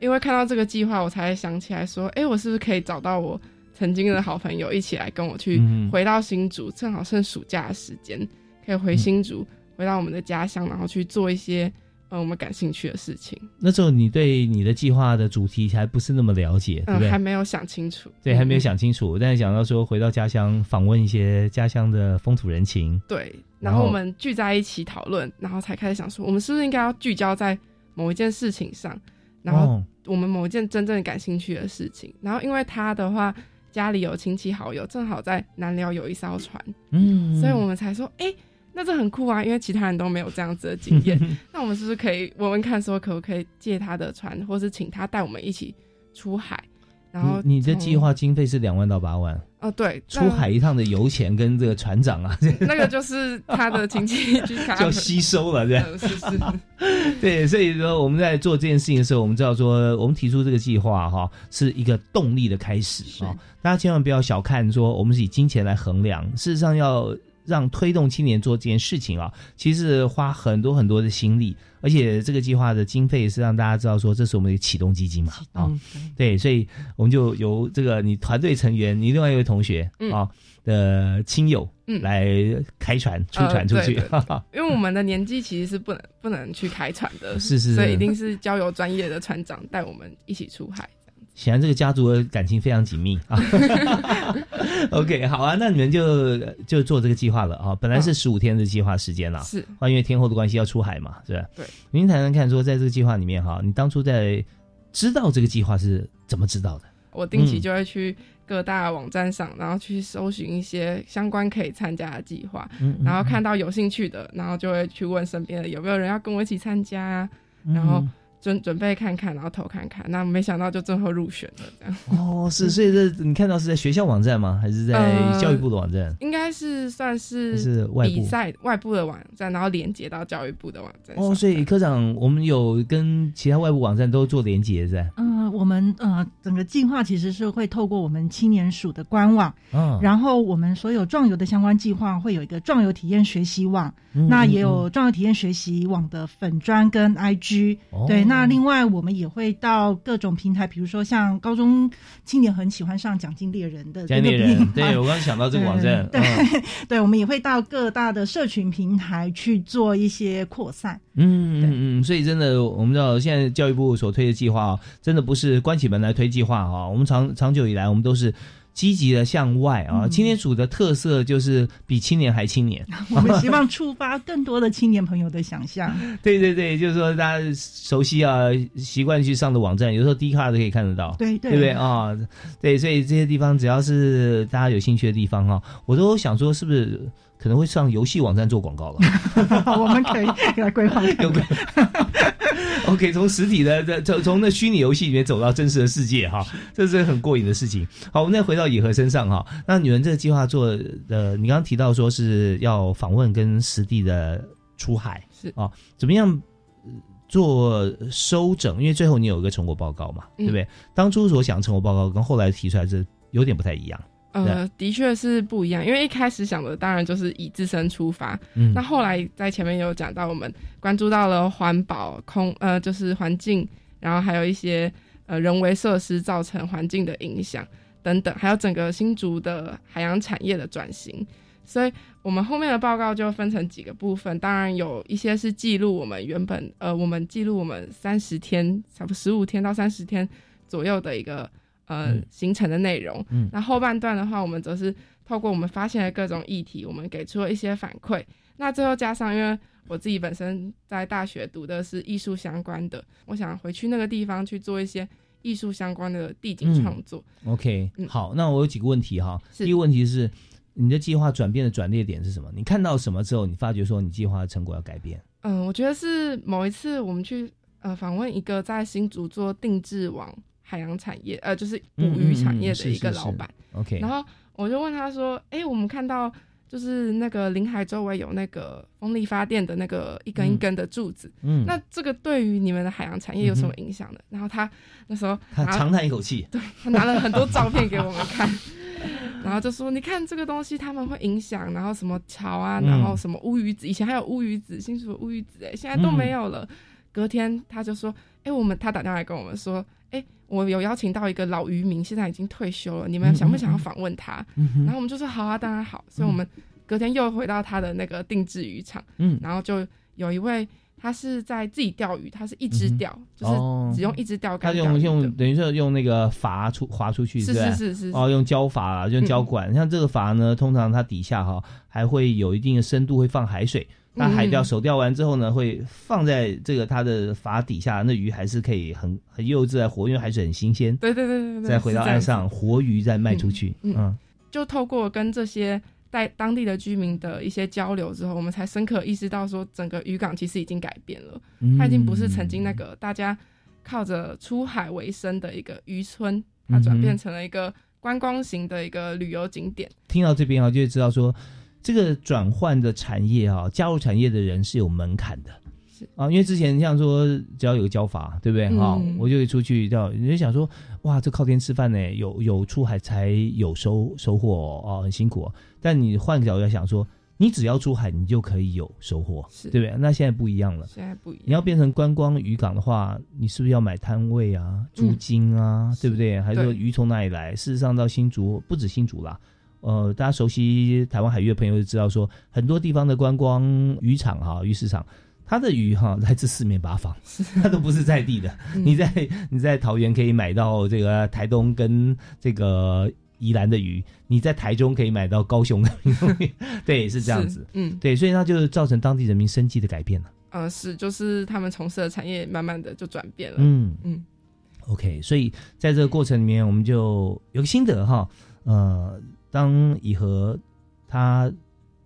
[0.00, 3.40] 因为看到这个计划，我才想起来说，哎，我是不是可以找到我？
[3.78, 5.62] 曾经的好朋友一起来跟我去
[5.92, 8.18] 回到新竹，正好剩暑假的时间，
[8.66, 11.72] 可以回新竹，回到我们的家乡，然后去做一些
[12.08, 13.40] 呃我们感兴趣的事情。
[13.60, 17.08] 那时候你对你的计划的主题还不是那么了解，对不对？
[17.08, 18.10] 还没有想清楚。
[18.20, 19.16] 对，还没有想清楚。
[19.16, 27.56] 但是想到说回到家乡访问一些家乡的风土人情，对，然后我们聚在一起讨论，然后才开始想说，我们是不是应该要聚焦在
[27.94, 29.00] 某一件事情上，
[29.42, 33.32] 然后我们某一件真正感兴趣的事情，然后因为他的话。
[33.78, 36.60] 家里有亲戚好友，正好在南寮有一艘船，
[36.90, 38.26] 嗯，所以我们才说，哎、
[38.72, 41.16] 那这很酷啊，因为其他人都没有这样子的经验，
[41.54, 45.72] 那我们是不是可以问问看，说可不可以借他的船，或是请他带我们一起
[46.12, 46.60] 出海？
[47.12, 55.84] 然后你你的计划经费是两万到八万，哦，对，出海一趟的油钱跟这个船长啊，那 那个就是他的亲戚 去卡就吸收了，这样。
[55.84, 63.34] 呃 是是，对，所以说我们在做这件事情的时候，我们知道说，我们提出这个计划哈，是一个动力的开始啊。
[63.60, 67.12] 大家千万不要小看说我们是以金钱来衡量，事实上要
[67.48, 75.66] 让推动青年做这件事情啊，其实花很多很多的心力，而且这个计划的经费是让大家知道说，这是我们的启动基金嘛啊。
[75.68, 75.80] 嗯，
[76.16, 80.28] 对，所以我们就由这个你团队成员，你另外一位同学嗯啊
[80.64, 82.26] 的亲友嗯来
[82.78, 83.94] 开船出呃船出去
[84.52, 90.86] 因为我们的年纪其实是不能不能去开船的， 是是是所以一定是交由专业的船长带我们一起出海。
[91.34, 93.40] 显然这个家族的感情非常紧密啊。
[94.92, 97.74] OK，好啊，那你们就就做这个计划了啊。
[97.80, 101.46] 本来是十五天的计划时间了，是因为天后的关系要出海嘛，是吧？
[101.56, 101.64] 对。
[101.90, 104.44] 您谈谈看，说在这个计划里面哈，你当初在
[104.92, 106.84] 知道这个计划是怎么知道的？
[107.12, 117.28] 我定期嗯就会去各大网站上，然后去搜寻一些相关可以参加的计划，嗯嗯然后看到有兴趣的，然后就会去问身边的有没有人要跟我一起参加啊，
[117.66, 121.96] 然后嗯准准备看看，然后投看看，那没想到就最后入选了，这样。
[122.10, 124.58] 哦，是，所以这你看到是在学校网站吗？
[124.62, 126.14] 还是在呃教育部的网站？
[126.20, 131.24] 应该是算是是外部比赛外部的网站，然后连接到教育部的网站上。
[131.24, 151.90] 哦，所以科长，我们有跟其他外部网站都做连接，在嗯、我们呃整个计划其实是会透过我们青年署的官网，嗯然后我们所有壮游的相关计划会有一个壮游体验学习网，嗯那也有壮游体验学习网的粉砖跟 IG，、哦对，那另外我们也会到各种平台，比如说像高中
[152.24, 161.00] 青年很喜欢上奖金猎人的奖金猎人，对我刚刚想到这个网站，对、嗯 对，我们也会到各大的社群平台去做一些扩散。
[161.14, 166.86] 嗯嗯嗯，所以真的，我们知道现在教育部所推的计划啊，真的不是关起门来推计划啊。
[166.86, 168.32] 我们长长久以来，我们都是
[168.78, 170.04] 积极的向外啊。
[170.04, 172.86] 嗯青年组的特色就是比青年还青年。
[173.10, 175.92] 我们希望触发更多的青年朋友的想象。
[176.22, 178.44] 对对对，就是说大家熟悉啊、
[178.76, 182.16] 习惯去上的网站，有时候 D 卡都可以看得到，对对对不对啊、
[182.60, 187.00] 对，所以这些地方只要是大家有兴趣的地方哈、我都想说是不是
[187.38, 188.98] 可能会上游戏网站做广告了。
[189.78, 190.26] 我们可以
[190.60, 191.00] 来规划。
[192.86, 197.86] OK，从实体的这从从那虚拟游戏里面走到真实的世界哈，这是很过瘾的事情。
[198.10, 200.66] 好，我们再回到野河身上哈，那你们这个计划做
[201.08, 204.42] 呃，你刚刚提到说是要访问跟实地的
[204.78, 206.28] 出海，是啊，怎么样
[206.84, 206.90] 呃
[207.28, 208.80] 做收整？
[208.80, 210.66] 因为最后你有一个成果报告嘛，对不对？
[210.94, 214.00] 当初所想成果报告跟后来提出来这有点不太一样。
[214.44, 223.66] 呃，的确是不一样，因为一开始想的当然就是以自身出发，嗯那后来在前面有讲到，我们关注到了环保、空呃就是环境，
[224.00, 224.92] 然后还有一些
[225.26, 227.66] 呃人为设施造成环境的影响
[228.02, 231.26] 等等，还有整个新竹的海洋产业的转型，
[231.64, 240.28] 所以我们后面的报告就分成几个部分，当然有一些是记录我们原本呃我们记录我们三十天，差不多十五天到三十天
[240.66, 241.50] 左右的一个。
[241.88, 248.24] 呃，嗯行程的内容，嗯那后半段的话，我们则是透过我们发现的各种议题，我们给出了一些反馈。
[248.56, 255.08] 那最后加上，因为我自己本身在大学读的是艺术相关的，我想回去那个地方去做一些
[255.42, 257.24] 艺术相关的地景创作。
[257.46, 259.40] OK，、嗯好，那我有几个问题哈。
[259.56, 260.30] 第一个问题是，
[260.74, 262.50] 你的计划转变的转捩点是什么？
[262.54, 265.22] 你看到什么之后，你发觉说你计划的成果要改变？
[265.42, 270.36] 嗯，我觉得是某一次我们去呃访问一个在新竹做定制网
[270.68, 273.48] 海洋产业，呃，就是捕鱼产业的一个老板。
[273.72, 274.22] OK，然后
[274.54, 276.30] 我就问他说：“哎、我们看到
[276.68, 284.70] 就是那个临海周围有那个风力发电的那个一根一根的柱子，嗯那这个对于你们的海洋产业有什么影响呢？”然后他
[285.06, 288.46] 那时候他长叹一口气，对他拿了很多照片给我们看，
[289.42, 296.68] 然后就说：“你看这个东西，他们会影响，然后什么桥啊，嗯然后什么乌鱼子，以前还有乌鱼子，新竹的乌鱼子，哎，现在都没有了。
[297.10, 298.14] 隔天他就说
[298.44, 306.46] ：“哎、我们他打电话来跟我们说，哎、我有邀请到一个老渔民，现在已经退休了，你们想不想要访问他？”嗯然后我们就说：“好啊，当然好。”所以我们
[306.86, 309.86] 隔天又回到他的那个定制渔场，嗯然后就
[310.16, 310.66] 有一位
[311.00, 314.98] 他是在自己钓鱼，他是一只钓，就是哦只用一只钓竿钓鱼的。
[314.98, 319.72] 用用等于说用那个筏出划出去，是是是是哦，用胶筏啊，用胶管。
[319.74, 323.86] 像这个筏呢，通常它底下哈还会有一定的深度，会放海水。
[324.18, 330.96] 那海钓嗯手钓完之后呢，会放在这个它的筏底下，那鱼还是可以很很幼稚的活，因为海水很新鲜。
[330.96, 333.74] 对对对对对，再回到岸上，活鱼再卖出去。
[333.82, 334.18] 嗯嗯
[334.50, 343.36] 就透过跟这些在当地的居民的一些交流之后，我们才深刻意识到说，整个渔港其实已经改变了，嗯它已经不是曾经那个大家
[343.84, 349.88] 靠着出海为生的一个渔村，它转变成了一个观光型的一个旅游景点。
[350.08, 351.34] 听到这边啊，就会知道说，
[351.82, 355.50] 这个转换的产业啊，加入产业的人是有门槛的。
[355.86, 357.26] 是啊，因为之前像说
[357.58, 358.68] 只要有个交法，对不对？
[358.76, 360.68] 哈、嗯我就可以出去叫，你就想说，
[361.02, 365.54] 哇，这靠天吃饭呢，有有出海才有收收获哦，哦很辛苦、哦。
[365.80, 367.04] 但你换个角度来想说，
[367.36, 369.92] 你只要出海，你就可以有收获，对不对？
[369.98, 376.40] 那现在不一样了，现在不一样，你要变成观光渔港的话，你是不是要买摊位啊、租金啊，对不对？
[376.40, 377.56] 还是说对鱼从哪里来？
[377.56, 379.36] 事实上，到新竹不止新竹啦，
[379.80, 383.62] 呃，大家熟悉台湾海域的朋友就知道说，很多地方的观光
[384.00, 385.04] 渔场哈、鱼市场。
[385.50, 387.16] 它的鱼哈来自四面八方，
[387.62, 388.54] 它都不是在地的。
[388.74, 395.90] 嗯你在你在桃园可以买到这个台东跟这个宜兰的鱼，你在台中可以买到高雄的
[396.38, 396.52] 鱼，
[396.84, 397.66] 对，是这样子。
[397.72, 400.30] 嗯对，所以它就是造成当地人民生计的改变了。
[400.50, 403.56] 呃，是就是他们从事的产业慢慢的就转变了。
[403.58, 404.22] 嗯嗯
[404.86, 408.28] OK，所以在这个过程里面，我们就有个心得哈。
[408.64, 409.18] 呃，
[409.50, 410.58] 当以和
[411.06, 411.52] 他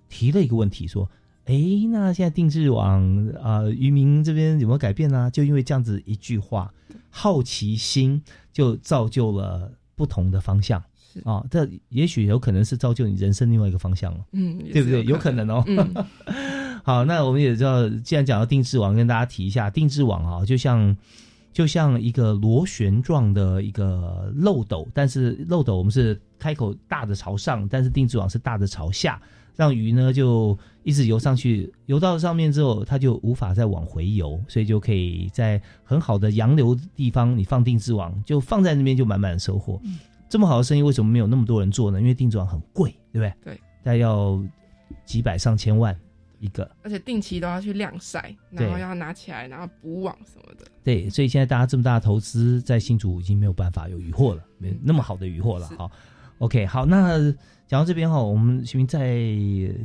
[0.09, 1.11] 提了一个问题说
[1.47, 1.55] ：“哎，
[1.91, 6.73] 那现在定制网啊、呃渔民这边有没有改变呢、就因为这样子一句话，
[7.11, 8.23] 好奇心
[8.53, 10.83] 就造就了不同的方向。
[11.25, 14.25] 啊，这也许有可能是造就你人生另外一个方向了。
[14.33, 15.05] 嗯对不对？
[15.05, 15.63] 有可能哦。
[15.67, 15.95] 嗯
[16.85, 20.97] 好，那我们也知道，既然讲到定制网，跟大家提一下，定制网啊，就像
[21.53, 29.21] 就像一个螺旋状的一个漏斗，但是漏斗我们是开口大的朝上，但是定制网是大的朝下，
[29.55, 39.81] 让鱼呢就一直游上去，游到上面之后，它就无法再往回游，所以就可以在很好的洋流地方，你放定制网，就放在那边就满满的收获。
[40.29, 42.01] 这么好的生意，为什么没有那么多人做呢？
[42.01, 43.35] 因为定制网很贵，对不对？
[43.45, 44.43] 对，大概要
[45.05, 45.95] 几百上千万
[46.43, 46.69] 一个。
[46.83, 50.67] 而且定期都要去晾晒，然后要拿起来，然后补网什么的。
[50.83, 55.69] 对，所以现在大家这么大的投资，在新竹已经没有办法有渔获了，没那么好的渔获了。
[55.79, 55.91] 好
[56.39, 57.19] ，OK，好，那
[57.69, 59.25] 讲到这边哈，我们徐明再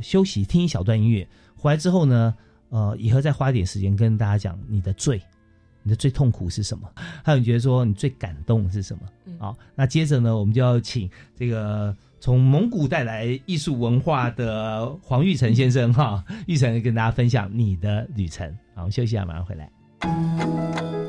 [0.02, 1.26] 休息，听一小段音乐。
[1.56, 2.34] 回来之后呢，
[2.70, 5.22] 呃，以后再花一点时间跟大家讲你的罪，
[5.84, 6.90] 你的最痛苦是什么？
[7.24, 9.02] 还有你觉得说你最感动是什么？
[9.38, 18.48] 好，那接着呢，我们就要请这个从蒙古带来艺术文化的黄玉成先生哈，玉成跟大家分享你的旅程。
[18.74, 21.07] 好，我们休息一下，马上回来。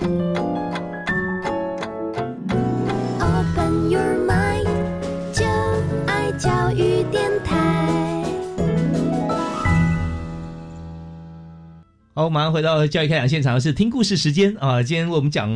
[12.15, 14.81] 好，马上回到教育开讲现场，是听故事时间啊。
[14.81, 15.47] 今天我们讲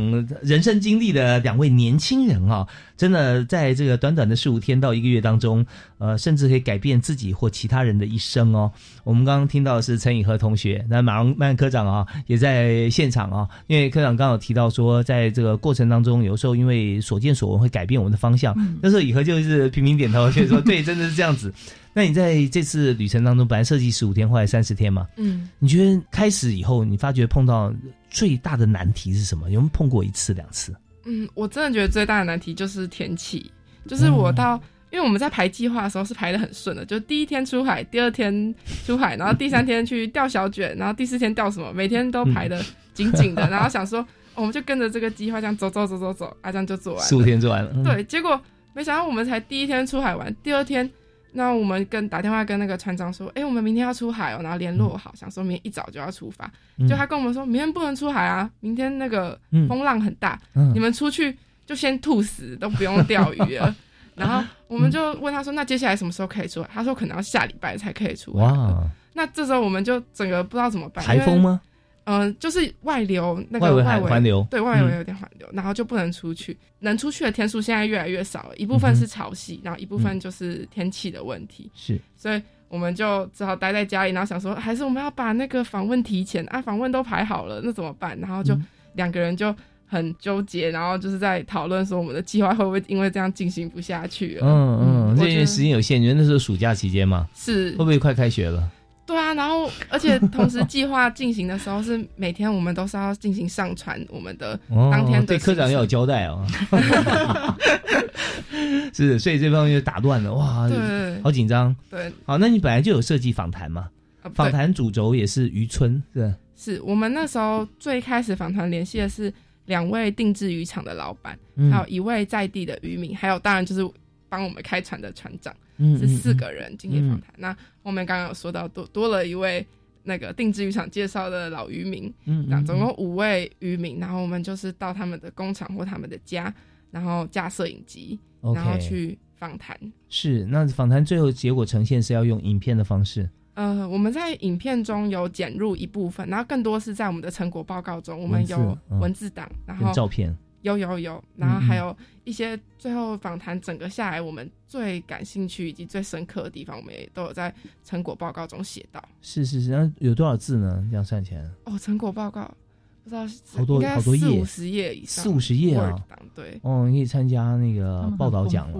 [0.43, 5.65] 人生经历的两位年轻人啊，真的在这个短短的十五天到一个月当中，
[5.97, 8.71] 呃，甚至可以改变自己或其他人的一生哦。
[9.03, 18.55] 我们刚刚听到的是陈以和同学，那马荣曼科长啊也在现场啊，因为科长刚好提到说，在这个过程当中，有时候因为所见所闻会改变我们的方向。
[18.81, 21.51] 那时候以和就是频频点头，就说 对，真的是这样子。
[21.93, 27.71] 那你在这次旅程当中，本来设计十五天，后来三十天嘛，嗯，你觉得开始以后，你发觉碰到
[28.09, 29.51] 最大的难题是什么？
[29.51, 30.73] 有没有碰过一次两次？
[31.05, 33.51] 嗯，我真的觉得最大的难题就是天气，
[33.87, 34.55] 就是我到，
[34.89, 38.55] 因为我们在排计划的时候是排的很顺的，就第一天出海，第二天
[38.87, 42.59] 出海，然后第三天去钓小卷，然后第四天钓什么，每天都排的
[42.95, 48.41] 紧紧的，然后想说，哦我们就跟着这个计划这样走走走走走，啊，这样就做完了，四五天做完了嗯对，结果
[48.73, 50.89] 没想到我们才第一天出海玩，第二天。
[51.33, 56.49] 那我们跟打电话跟那个船长说，哎、我们明天要出海哦，然后联络好，想说明天一早就要出发。
[56.77, 63.75] 嗯就他跟我们说，明天不能出海啊，明天那个嗯风浪很大，嗯你们出去就先吐死，都不用钓鱼了。
[64.15, 66.69] 然后我们就问他说，那接下来什么时候可以出海？
[66.71, 68.43] 他说可能要下礼拜才可以出海。
[68.43, 71.59] 哇，那这时候我们就整个不知道怎么办，台风吗？
[72.05, 76.57] 嗯、就是外流那个外围环环流对外围嗯有点环流，然后就不能出去。
[76.79, 81.71] 能出去的天数现在越来越少了，一部分是潮汐，然后一部分就是天气的问题。
[81.73, 88.19] 是，所以我们就只好待在家里，然后想说，还是我们要把那个访问提前啊，访问都排好了，那怎么办？
[88.19, 94.45] 然后就嗯两个人就很纠结，然后就是在讨论说我们的计划会不会因为这样进行不下去了。
[94.45, 98.69] 嗯嗯，这因为时间有限，因为那时候暑假期间嘛，是会不会快开学了？
[99.35, 106.45] 然后而且同时计划进行的时候是每天我们都是要进行上传我们的当天的对科长要有交代哦。
[108.93, 111.75] 是，所以这方面就打乱了，哇，对，好紧张。
[111.89, 113.87] 对，好，那你本来就有设计访谈嘛？
[114.35, 116.33] 访谈主轴也是渔村，是。
[116.55, 119.33] 是我们那时候最开始访谈联系的是
[119.65, 121.37] 两位定制渔场的老板，
[121.71, 123.89] 还有一位在地的渔民，还有当然就是
[124.33, 127.31] 帮我们开船的船长，是四个人进行访谈。
[127.37, 129.63] 那后面刚刚有说到多多了一位
[130.01, 136.51] 那个定制渔场介绍的老渔民，嗯，总共五位渔民，然后我们就是到他们的工厂或他们的家，
[136.89, 139.79] 然后架摄影机，然后去访谈。
[140.09, 143.29] 是，那访谈最后结果呈现是要用影片的方式。
[143.53, 157.53] 呃，我们在影片中有剪入一部分，然后更多是在我们的成果报告中，我们有文字档，然后照片有有有，然后还有一些最后访谈整个下来，我们最感兴趣以及最深刻的地方，我们也都有在
[157.85, 159.03] 成果报告中写到。
[159.21, 160.83] 是是是，那有多少字呢？
[160.89, 161.47] 这样算起来？
[161.65, 162.49] 哦，成果报告。
[163.05, 165.93] 不知道好多好多页，四五十页以上，四五十页啊，
[166.33, 168.79] 对，哦，你可以参加那个报道奖了。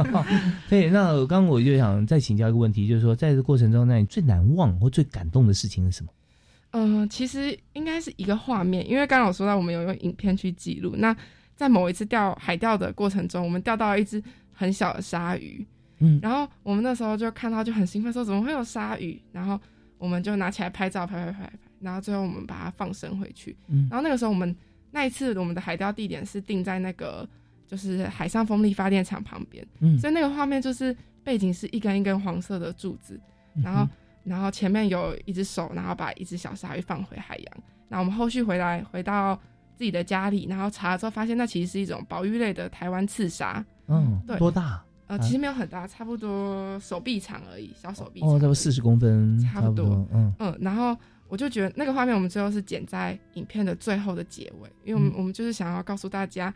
[0.70, 6.10] 对，那刚刚我就想再请教一个问题，就是说，在这过程中，那你最难忘或最感动的事情是什么？
[6.74, 10.94] 嗯，其实应该是一个画面，因为刚刚我说到我们有用影片去记录。
[10.96, 11.16] 那
[11.54, 14.20] 在某一次钓海钓的过程中，我们钓到了一只
[14.52, 15.64] 很小的鲨鱼，
[16.00, 19.22] 嗯，然后我们那时候就看到就很兴奋，说怎么会有鲨鱼？
[19.30, 19.58] 然后
[19.98, 21.52] 我们就拿起来拍照，拍拍拍拍。
[21.78, 23.56] 然后最后我们把它放生回去。
[23.68, 24.54] 嗯，然后那个时候我们
[24.90, 27.28] 那一次我们的海钓地点是定在那个
[27.68, 29.64] 就是海上风力发电厂旁边。
[29.78, 33.20] 嗯，所以那个画面就是背景是一根一根黄色的柱子，
[33.62, 33.86] 然后
[34.24, 37.56] 然后前面有一只手，然后把一只小鲨鱼放回海洋。
[37.88, 39.38] 那我们后续回来回到
[39.76, 43.64] 自己的家里，然后查了之后发现那其实是一种保育类的台湾刺鲨。
[43.86, 44.82] 嗯，对，多大？
[45.06, 48.20] 呃，其实没有很大，差不多手臂长而已，小手臂。
[48.22, 50.06] 哦，差不多四十公分，差不多。
[50.12, 50.96] 嗯嗯，然后。
[51.26, 56.52] 我就觉得那个画面，我们最后是剪在影片的最后的结尾，因为我们我们就是想要告诉大家，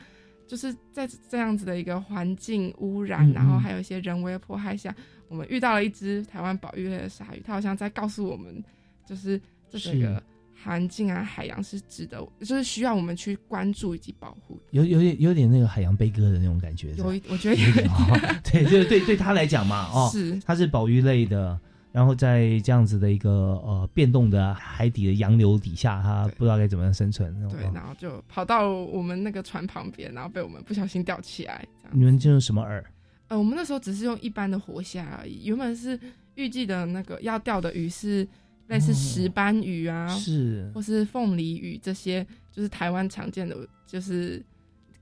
[0.46, 4.94] 就是在这样子的一个环境污染，然后还有一些人为迫害下，
[5.28, 8.62] 我们遇到了一只台湾保育类的鲨鱼，它好像在告诉我们，
[9.06, 10.22] 就是这个
[10.64, 14.58] 环境啊，海洋是值得，就是需要我们去关注以及保护。
[14.70, 17.88] 有有点有点那个海洋悲歌的那种感觉，有一我觉得有点，
[18.42, 21.58] 对，就是对对他来讲嘛，哦，是它是保育类的。
[21.90, 23.30] 然后在这样子的一个
[23.64, 27.34] 呃变动的海底的洋流底下，它不知道该怎么样生存。
[27.48, 31.66] 对，然后就跑到我们那个船旁边，然后被我们不小心钓起来。
[31.90, 32.82] 你们就用什么饵？
[33.28, 35.44] 呃，我们那时候只是用一般的活虾而已。
[35.44, 35.98] 原本是
[36.34, 38.26] 预计的那个要钓的鱼是
[38.68, 43.56] 类似石斑鱼啊，是或是凤梨鱼这些，就是台湾常见的，
[43.86, 44.42] 就是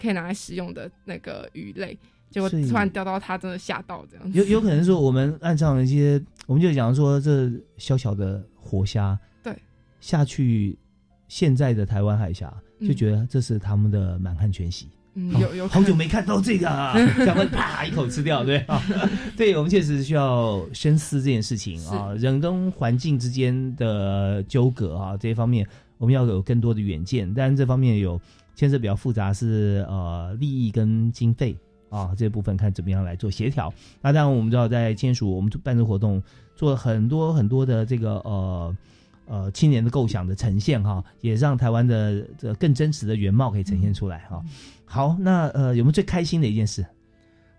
[0.00, 1.98] 可以拿来食用的那个鱼类。
[2.28, 4.32] 结果突然钓到它，真的吓到这样。
[4.32, 9.56] 有 有可能说，我们按照一些，我们就讲说，这小小的活虾，对，
[10.00, 10.76] 下去
[11.28, 14.88] 现在的台湾海峡，就觉得这是他们的满汉全席。
[15.18, 16.66] 嗯，有有好久没看到这个，
[17.24, 18.82] 赶快啪一口吃掉，对啊，
[19.36, 28.20] 对我们确实需要深思这件事情啊，人跟环境之间的纠葛啊，这些方面我们要有更多的远见，但这方面有
[28.54, 31.56] 牵涉比较复杂，是呃利益跟经费。
[31.88, 33.72] 啊，这部分看怎么样来做协调。
[34.02, 36.20] 那当然，我们知道在签署我们办这活动，
[36.56, 38.76] 做了很多很多的这个呃
[39.26, 44.42] 呃青年的构想的呈现哈，也让台湾的这更真实的原貌可以呈现出来哈。
[44.84, 46.86] 好，那呃有没有最开心的一件事？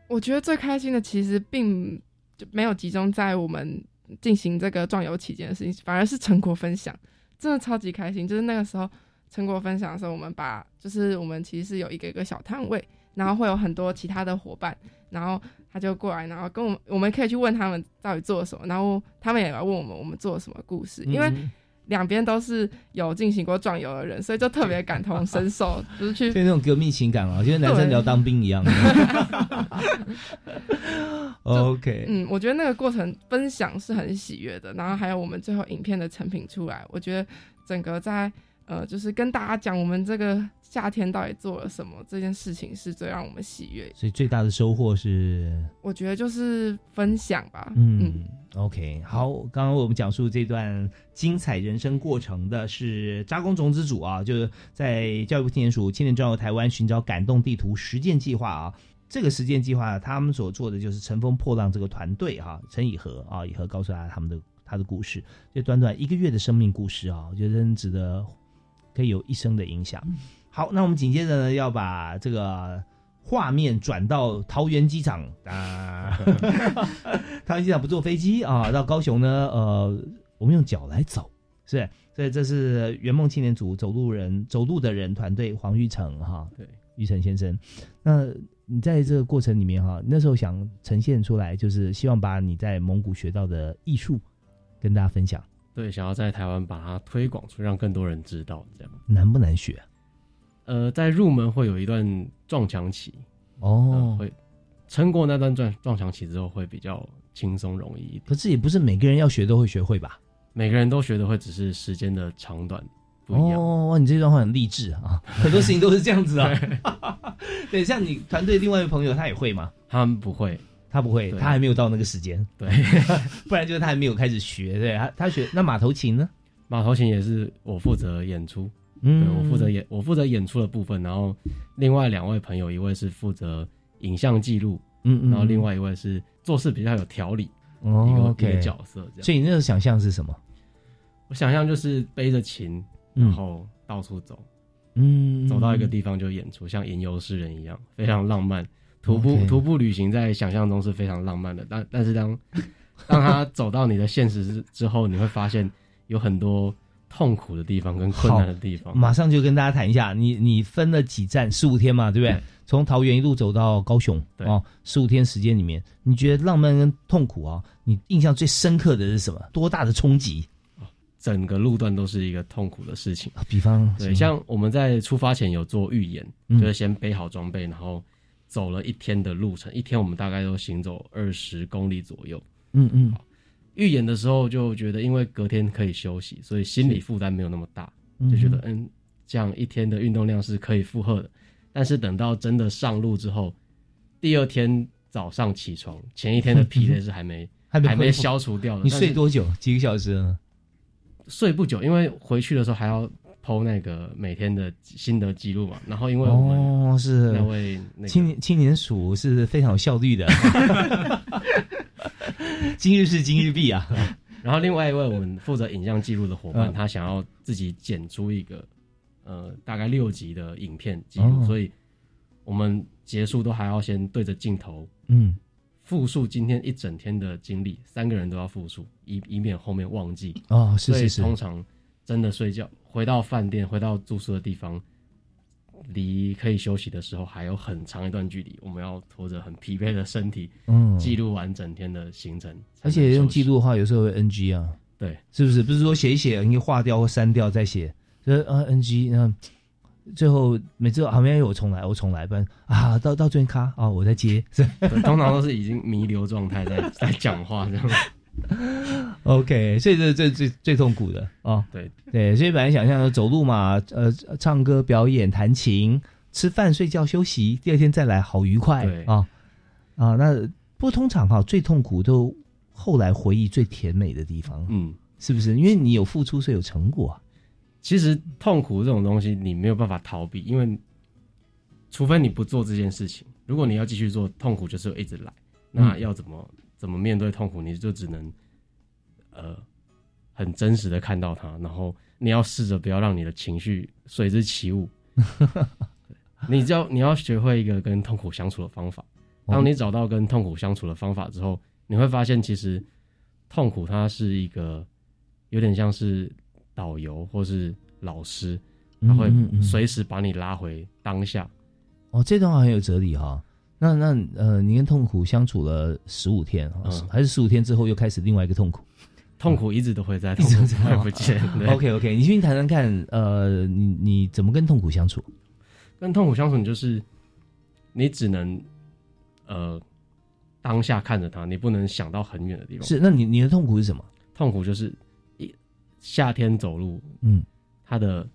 [0.07, 2.01] 我觉得最开心的其实并
[2.37, 3.83] 就没有集中在我们
[4.21, 6.97] 进行这个壮游期间的事情，反而是成果分享，
[7.37, 8.27] 真的超级开心。
[8.27, 8.89] 就是那个时候
[9.29, 12.81] 成果分享的时候，我们把就是我们其实是有一个一个小摊位。
[13.17, 14.77] 然后会有很多其他的伙伴，
[15.09, 15.41] 然后
[15.73, 21.03] 他就过来，然后跟我们，我们可以去问他们到底做了什么，然后他们也来问我们，我们做了什么故事。
[21.05, 21.33] 因为
[21.87, 28.63] 两边都是有进行过壮游的人，所以就特别感同身受，就是去就那种革命情感嘛，就跟男生聊当兵一样。
[31.41, 37.25] OK，嗯，我觉得那个过程分享是很喜悦的，然后还有我们最后影片的成品出来，我觉得
[37.65, 38.31] 整个在。
[38.67, 43.89] 呃，就是跟大家讲我们这个夏天到底做了什么，这件事情是最让我们喜悦。
[43.95, 47.71] 所以最大的收获是，我觉得就是分享吧。
[47.77, 58.73] 嗯，OK，好，刚刚我们讲述这段精彩人生过程的是扎工种子组啊，就是在教育部青年署青年壮游台湾寻找感动地图实践计划啊。
[59.07, 68.25] 这个实践计划他们所做的就是乘风破浪这个团队哈，陈以和啊，以和告诉大家他们的他的故事，这短短一个月的生命故事啊，我觉得真值得。
[68.97, 70.01] 可以有一生的影响。
[70.49, 72.83] 好，那我们紧接着呢，要把这个
[73.21, 76.17] 画面转到桃园机场啊。
[77.45, 80.03] 桃园机场不坐飞机啊，到高雄呢，呃，
[80.39, 81.29] 我们用脚来走，
[81.67, 81.87] 是。
[82.11, 87.55] 所以这是圆梦青年组走路人走路的人团队黄玉成哈，对，玉成先生。
[88.01, 88.25] 那
[88.65, 94.19] 你在这个过程里面哈，那时候想呈现出来，就是希望把你在蒙古学到的艺术
[94.81, 95.39] 跟大家分享。
[95.77, 98.65] 对，想要在台湾把它推广出，让更多人知道。
[98.75, 99.79] 这样难不难学？
[100.65, 103.13] 呃，在入门会有一段撞墙期
[103.59, 104.33] 哦，会
[104.87, 108.23] 撑过那段撞撞墙期之后，会比较轻松容易一点。
[108.25, 110.19] 可是也不是每个人要学都会学会吧？
[110.53, 112.83] 每个人都学的会，只是时间的长短
[113.27, 113.61] 不一样。
[113.61, 115.21] 哦，哇，你这段话很励志啊！
[115.29, 116.51] 很多事情都是这样子啊。
[117.69, 119.71] 对，像你团队另外一位朋友，他也会吗？
[119.87, 120.59] 他们不会，
[120.89, 122.45] 他不会，他还没有到那个时间。
[122.57, 122.69] 对，
[123.47, 124.79] 不然就是他还没有开始学。
[124.79, 126.29] 对，他他学那马头琴呢？
[126.67, 128.69] 马头琴也是我负责演出，
[129.01, 131.01] 嗯，我负责演，我负责演出的部分。
[131.01, 131.35] 然后
[131.77, 133.67] 另外两位朋友，一位是负责
[133.99, 137.49] 影像记录，嗯嗯，然后另外一位是做事比较有条理，
[137.81, 139.23] 哦，一个角色这样。
[139.23, 140.35] 所以你那个想象是什么？
[141.29, 142.83] 我想象就是背着琴，
[143.13, 144.37] 然后到处走，
[144.95, 148.65] 嗯，走到一个地方就演出，像吟游诗人一样，非常浪漫。
[149.01, 152.37] 徒步徒步旅行在想象中是非常浪漫的，但但是当
[153.07, 155.69] 当他走到你的现实之之后，你会发现
[156.07, 156.73] 有很多
[157.09, 158.97] 痛苦的地方跟困难的地方。
[158.97, 162.41] 马上就跟大家谈一下，你你分了几站，十五天嘛，对不对？
[162.65, 167.63] 从桃园一路走到高雄，哦，十五天时间里面，你觉得浪漫跟痛苦啊？
[167.85, 169.39] 你印象最深刻的是什么？
[169.53, 170.45] 多大的冲击？
[171.17, 173.31] 整个路段都是一个痛苦的事情。
[173.47, 178.03] 比方，对，像我们在出发前有做预演，就是先背好装备，然后
[178.47, 179.73] 走了一天的路程。
[179.73, 182.41] 一天我们大概都行走二十公里左右。
[182.73, 183.13] 嗯嗯。
[183.75, 187.91] 预演的时候就觉得，因为隔天可以休息，所以心理负担没有那么大，
[188.31, 188.89] 就觉得嗯，
[189.27, 191.29] 这样一天的运动量是可以负荷的。
[191.71, 193.53] 但是等到真的上路之后，
[194.19, 198.83] 第二天早上起床，前一天的疲累是还没 还没消除掉的。
[198.83, 199.45] 你睡多久？
[199.59, 200.39] 几个小时呢？
[201.27, 203.07] 睡不久，因为回去的时候还要
[203.47, 205.79] 剖那个每天的心得记录嘛。
[205.87, 210.27] 然后因为我们哦是那位青年青年鼠是非常有效率的，
[212.77, 213.87] 今日事今日毕啊。
[214.43, 218.61] 然后另外一位我们负责影像记录的伙伴，他想要自己剪出一个
[219.23, 221.71] 呃大概六集的影片记录，所以
[222.43, 225.37] 我们结束都还要先对着镜头嗯。
[225.83, 230.35] 复述今天一整天的经历，三个人都要复述，以以免后面忘记。
[230.49, 231.21] 哦，是是是。
[231.21, 231.63] 通常
[232.03, 234.81] 真的睡觉，回到饭店，回到住宿的地方，
[235.93, 242.55] 离可以休息的时候还有很长一段距离，我们要拖着很疲惫的身体，嗯，记录完整天的行程。
[242.81, 244.67] 而且用记录的话，有时候会 NG 啊。
[244.97, 245.61] 对，是不是？
[245.61, 247.93] 不是说写一写，你划掉或删掉再写，
[248.25, 249.33] 就是啊 NG 那。
[250.15, 254.41] 最后每次好像有我重来，我重来，不然啊，到到最后卡啊，我在接，
[255.03, 257.89] 通常都是已经弥留状态在在讲话这样。
[259.27, 266.01] OK，所以这这最最痛苦的啊，对对，所以本来想象走路嘛，呃，唱歌、表演、弹琴、
[266.31, 269.27] 吃饭、睡觉、休息，第二天再来，好愉快啊
[269.95, 270.15] 啊！
[270.15, 270.33] 那
[270.77, 272.33] 不过通常哈，最痛苦都
[272.71, 275.57] 后来回忆最甜美的地方，嗯，是不是？
[275.57, 277.19] 因为你有付出，所以有成果。
[277.81, 280.79] 其实痛苦这种东西，你没有办法逃避，因为
[281.89, 283.27] 除非你不做这件事情。
[283.45, 285.33] 如果你要继续做，痛苦就是一直来。
[285.71, 287.61] 那要怎么怎么面对痛苦？
[287.61, 288.31] 你就只能
[289.37, 289.57] 呃
[290.33, 294.89] 很真实的看到它，然后你要试着不要让你的情绪随之起舞。
[296.49, 299.05] 你只要你要学会一个跟痛苦相处的方法。
[299.45, 301.57] 当你找到跟痛苦相处的方法之后，
[301.87, 302.83] 你会发现其实
[303.47, 304.85] 痛苦它是一个
[305.49, 306.29] 有点像是。
[306.77, 308.59] 导游或是老师，
[309.01, 311.49] 他会随时把你拉回当下。
[312.11, 313.43] 哦，这段话很有哲理哈。
[313.79, 316.71] 那那呃，你跟痛苦相处了十五天，
[317.09, 318.85] 还是十五天之后又开始另外一个痛苦？
[319.39, 321.41] 痛苦一直都会在，痛苦看不见。
[321.67, 325.23] OK OK，你先谈谈看，呃，你你怎么跟痛苦相处？
[325.99, 327.01] 跟痛苦相处，你就是
[327.93, 328.61] 你只能
[329.45, 329.79] 呃
[330.61, 332.87] 当下看着他，你不能想到很远的地方。
[332.87, 334.03] 是，那你你的痛苦是什么？
[334.35, 334.93] 痛苦就是
[335.37, 335.53] 一。
[335.99, 337.43] 夏天走路，嗯，
[337.83, 338.25] 他的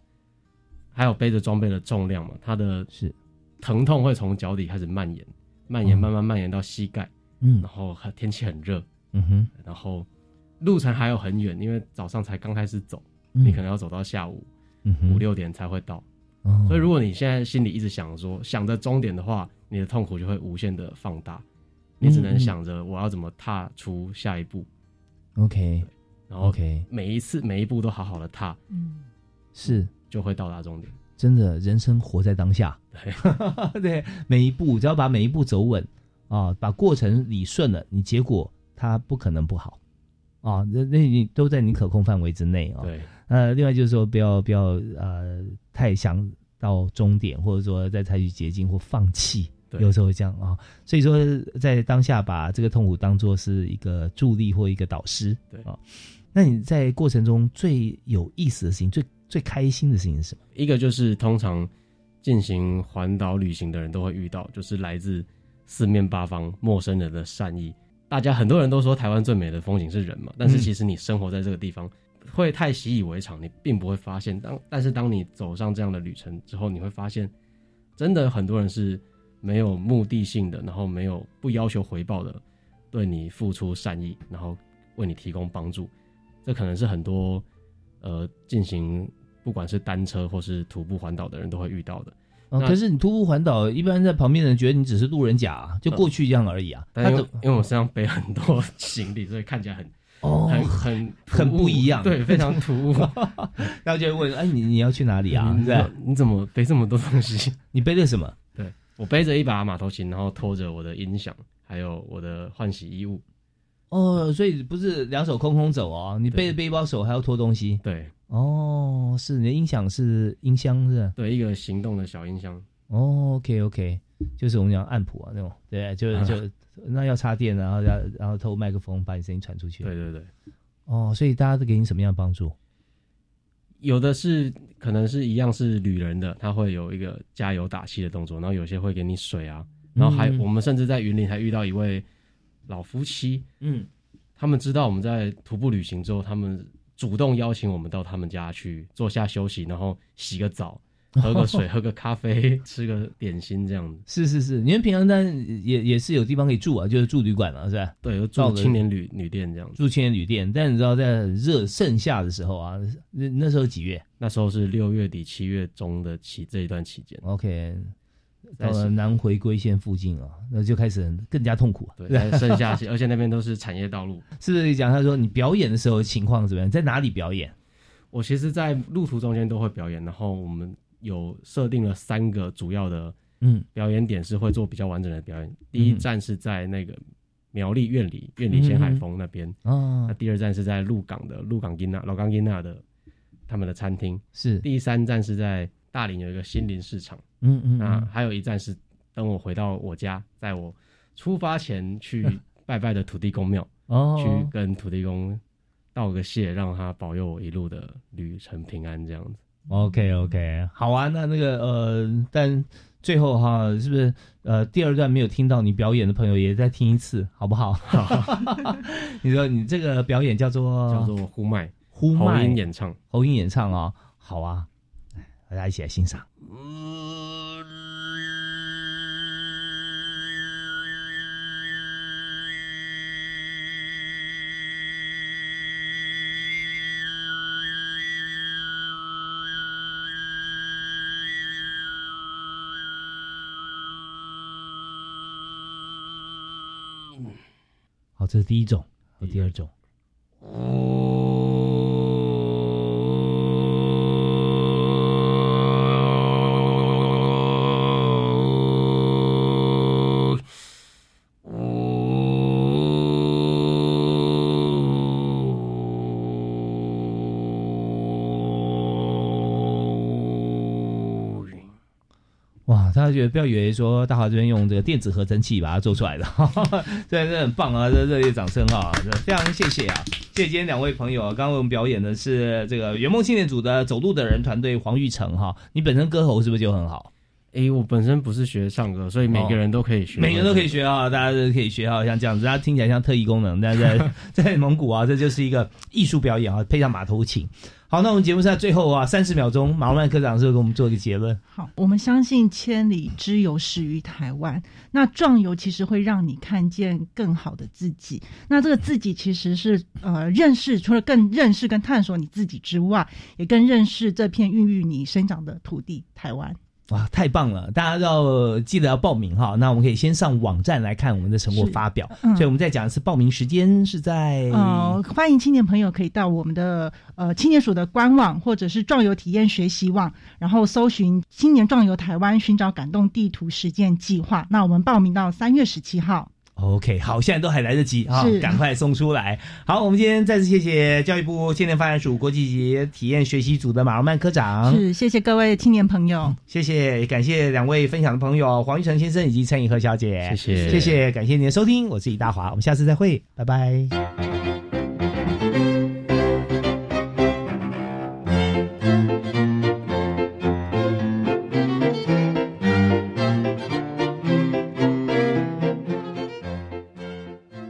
[0.93, 3.15] 还有背着装备的重量嘛，他的是
[3.61, 5.25] 疼痛会从脚底开始蔓延，
[5.69, 7.09] 蔓延慢慢蔓延到膝盖，
[7.41, 8.83] 嗯，然后天气很热，
[9.13, 10.05] 嗯哼，然后
[10.65, 13.03] 路程还有很远，因为早上才刚开始走，
[13.33, 14.45] 你可能要走到下午
[15.13, 16.03] 五六点才会到，
[16.67, 21.43] 所以如果你现在心里一直想说想着终点的话，你的痛苦就会无限的放大，
[21.99, 24.65] 你只能想着我要怎么踏出下一步
[25.37, 25.85] ，OK。
[26.29, 29.01] 然后，OK，每一次每一步都好好的踏，嗯，
[29.53, 29.87] 是。
[30.11, 30.93] 就会到达终点。
[31.17, 32.79] 真的，人生活在当下，
[33.73, 33.81] 对。
[33.81, 35.83] 对，每一步只要把每一步走稳
[36.29, 39.79] 啊，把过程理顺了，你结果它不可能不好。
[40.43, 42.83] 啊，那那你都在你可控范围之内啊。
[42.83, 50.59] 对，呃，另外就是说不要不要呃太想到终点，或者说再采取捷径或放弃，有时候会这样啊。
[50.85, 51.17] 所以说
[51.61, 55.79] 在当下把这个痛苦当做是一个助力或一个导师，对啊。
[56.33, 60.41] 那你在过程中最有意思的事情，最最开心的事情是什么？
[60.55, 61.69] 一个就是通常
[62.21, 65.25] 进行环岛旅行的人都会遇到，就是来自
[65.67, 67.75] 四面八方陌生人的善意。
[68.13, 71.91] 大家很多人都说台湾最美的风景是人嘛，但是其实你生活在这个地方，
[72.31, 74.39] 会太习以为常，你并不会发现。
[74.39, 77.27] 当但是当你走上这样的旅程之后，你会发现，
[77.97, 79.01] 真的很多人是
[79.41, 82.39] 没有目的性的，然后没有不要求回报的，
[82.91, 84.55] 对你付出善意，然后
[84.97, 85.89] 为你提供帮助。
[86.45, 87.43] 这可能是很多
[88.03, 89.11] 呃进行
[89.43, 92.13] 不管是单车或是徒步环岛的人都会遇到的。
[92.53, 96.85] 啊，可是你徒步环岛，一般在旁边的人觉得你只是路人甲，就过去一样而已啊。
[96.93, 99.87] 但因为因为我身上背很多行李，所以看起来很
[100.21, 102.93] 哦很很很不一样，对，非常突兀。
[103.83, 105.59] 然后就会问，哎，你你要去哪里啊？
[105.65, 107.51] 对， 你怎么背这么多东西？
[107.71, 108.31] 你背的什么？
[108.55, 111.35] 对我背着一把马头琴，然后拖着我的音响，
[111.67, 113.21] 还有我的换洗衣物。
[113.89, 117.81] 哦，所以不是两手空空走哦，你背着背包手还要拖东西。
[117.83, 121.13] 对，哦，是你的音响是音箱是吧？
[121.17, 122.55] 对，一个行动的小音箱。
[122.87, 124.01] 哦，OK OK，
[124.37, 126.51] 就是我们讲暗谱啊那种，对，就 就
[126.87, 129.85] 那要插电，然后要然后透麦克风把你声音传出去。
[129.85, 130.23] 对对对。
[130.87, 132.51] 哦，所以大家都给你什么样的帮助？
[133.81, 142.03] 有的是可能是一样是旅人的，他会有一个加油打气的动作，然后有些会给你水啊，然后还我们甚至在云林还遇到一位。
[142.69, 143.85] 老夫妻，嗯，
[144.37, 146.65] 他们知道我们在徒步旅行之后，他们
[147.03, 150.81] 主动邀请我们到他们家去坐下休息，然后洗个澡，
[151.15, 154.01] 喝个水， 喝个咖啡，吃个点心，这样子。
[154.07, 157.93] 是是是，你们平常在也也是有地方可以住啊，就是住旅馆嘛，是吧？
[158.01, 160.53] 对，住青年旅旅店这样，住青年旅店。
[160.53, 162.79] 但你知道，在热盛夏的时候啊，
[163.11, 164.01] 那那时候几月？
[164.19, 167.19] 那时候是六月底七月中的期这一段期间。
[167.25, 167.77] OK。
[168.59, 171.89] 到了南回归线附近啊，那就开始更加痛苦。
[171.97, 174.23] 对，剩下 而且那边都是产业道路。
[174.41, 176.71] 是不是讲他说你表演的时候情况怎么样？
[176.71, 177.53] 在哪里表演？
[178.11, 180.05] 我其实，在路途中间都会表演。
[180.05, 185.51] 然后我们有设定了三个主要的嗯表演点，是会做比较完整的表演。
[185.71, 186.95] 第一站是在那个
[187.53, 190.05] 苗栗院里院里仙海峰那边哦。
[190.07, 192.77] 那第二站是在鹿港的鹿港金娜老港金娜的
[193.49, 194.21] 他们的餐厅。
[194.35, 194.59] 是。
[194.59, 197.17] 第三站是在大林有一个心灵市场。
[197.43, 198.77] 嗯嗯，那还有一站是
[199.15, 200.75] 等我回到我家，在我
[201.15, 202.27] 出发前去
[202.67, 205.39] 拜拜的土地公庙，哦，去跟土地公
[205.93, 209.39] 道个谢，让他保佑我一路的旅程平安，这样子。
[209.69, 212.65] OK OK，好啊，那那个呃，但
[213.03, 214.13] 最后哈，是不是
[214.43, 217.77] 呃第二段没有听到你表演的朋友也再听一次，好不好？
[219.23, 224.67] 你说你这个表演叫做叫做呼麦呼麦喉音演唱喉音演唱啊，好啊，
[225.53, 226.19] 大家一起来欣赏。
[248.15, 248.83] 好，这是第一种，
[249.19, 249.69] 和第二种。
[273.03, 276.25] 大家觉得不要以为说大华这边用这个电子合成器把它做出来的，
[277.11, 277.91] 真的很棒啊！
[277.91, 278.93] 这热烈掌声啊，
[279.27, 280.05] 非常谢谢啊！
[280.37, 287.12] 谢谢今天两位朋友啊，刚刚为我们表演的是这个圆梦青年组的走路的人团队黄玉成哈，你本身歌喉是不是就很好？
[287.53, 297.47] 诶，我本身不是学唱歌，所以每个人都可以学，每个人都可以学啊，大家都可以学啊，像这样子，大家听起来像特异功能，但在 在蒙古啊，这就是一个艺术表演啊，配上马头琴。
[297.89, 301.39] 好，那我们节目是在最后啊，三十秒钟，马万科长是不是给我们做一个结论？
[301.45, 304.63] 好，我们相信千里之游始于台湾。
[304.91, 308.23] 那壮游其实会让你看见更好的自己。
[308.49, 316.57] 那这个自己其实是呃认识，除了更认识跟探索你自己之外，也更认识这片孕育你生长的土地台湾。
[316.93, 317.71] 哇，太棒了！
[317.71, 319.57] 大家要记得要报名哈。
[319.59, 322.07] 那我们可以先上网站来看我们的成果发表。
[322.21, 334.47] 嗯、所以我们再讲一次，报名时间是在呃，欢迎青年朋友可以到我们的呃青年署的官网或者是壮游体验学习网，然后搜寻青年壮游台湾，寻找感动地图实践计划。
[334.51, 336.32] 那我们报名到三月十七号。
[336.63, 339.39] OK，好，现在都还来得及啊，赶快送出来。
[339.67, 354.62] 好，我们今天再次谢谢教育部青年发展署国际级体验学习组的马荣曼科长，是谢谢各位青年朋友，谢谢，感谢两位分享的朋友黄玉成先生以及陈以和小姐，谢谢，谢谢，感谢您的收听，我是李大华，我们下次再会，拜拜。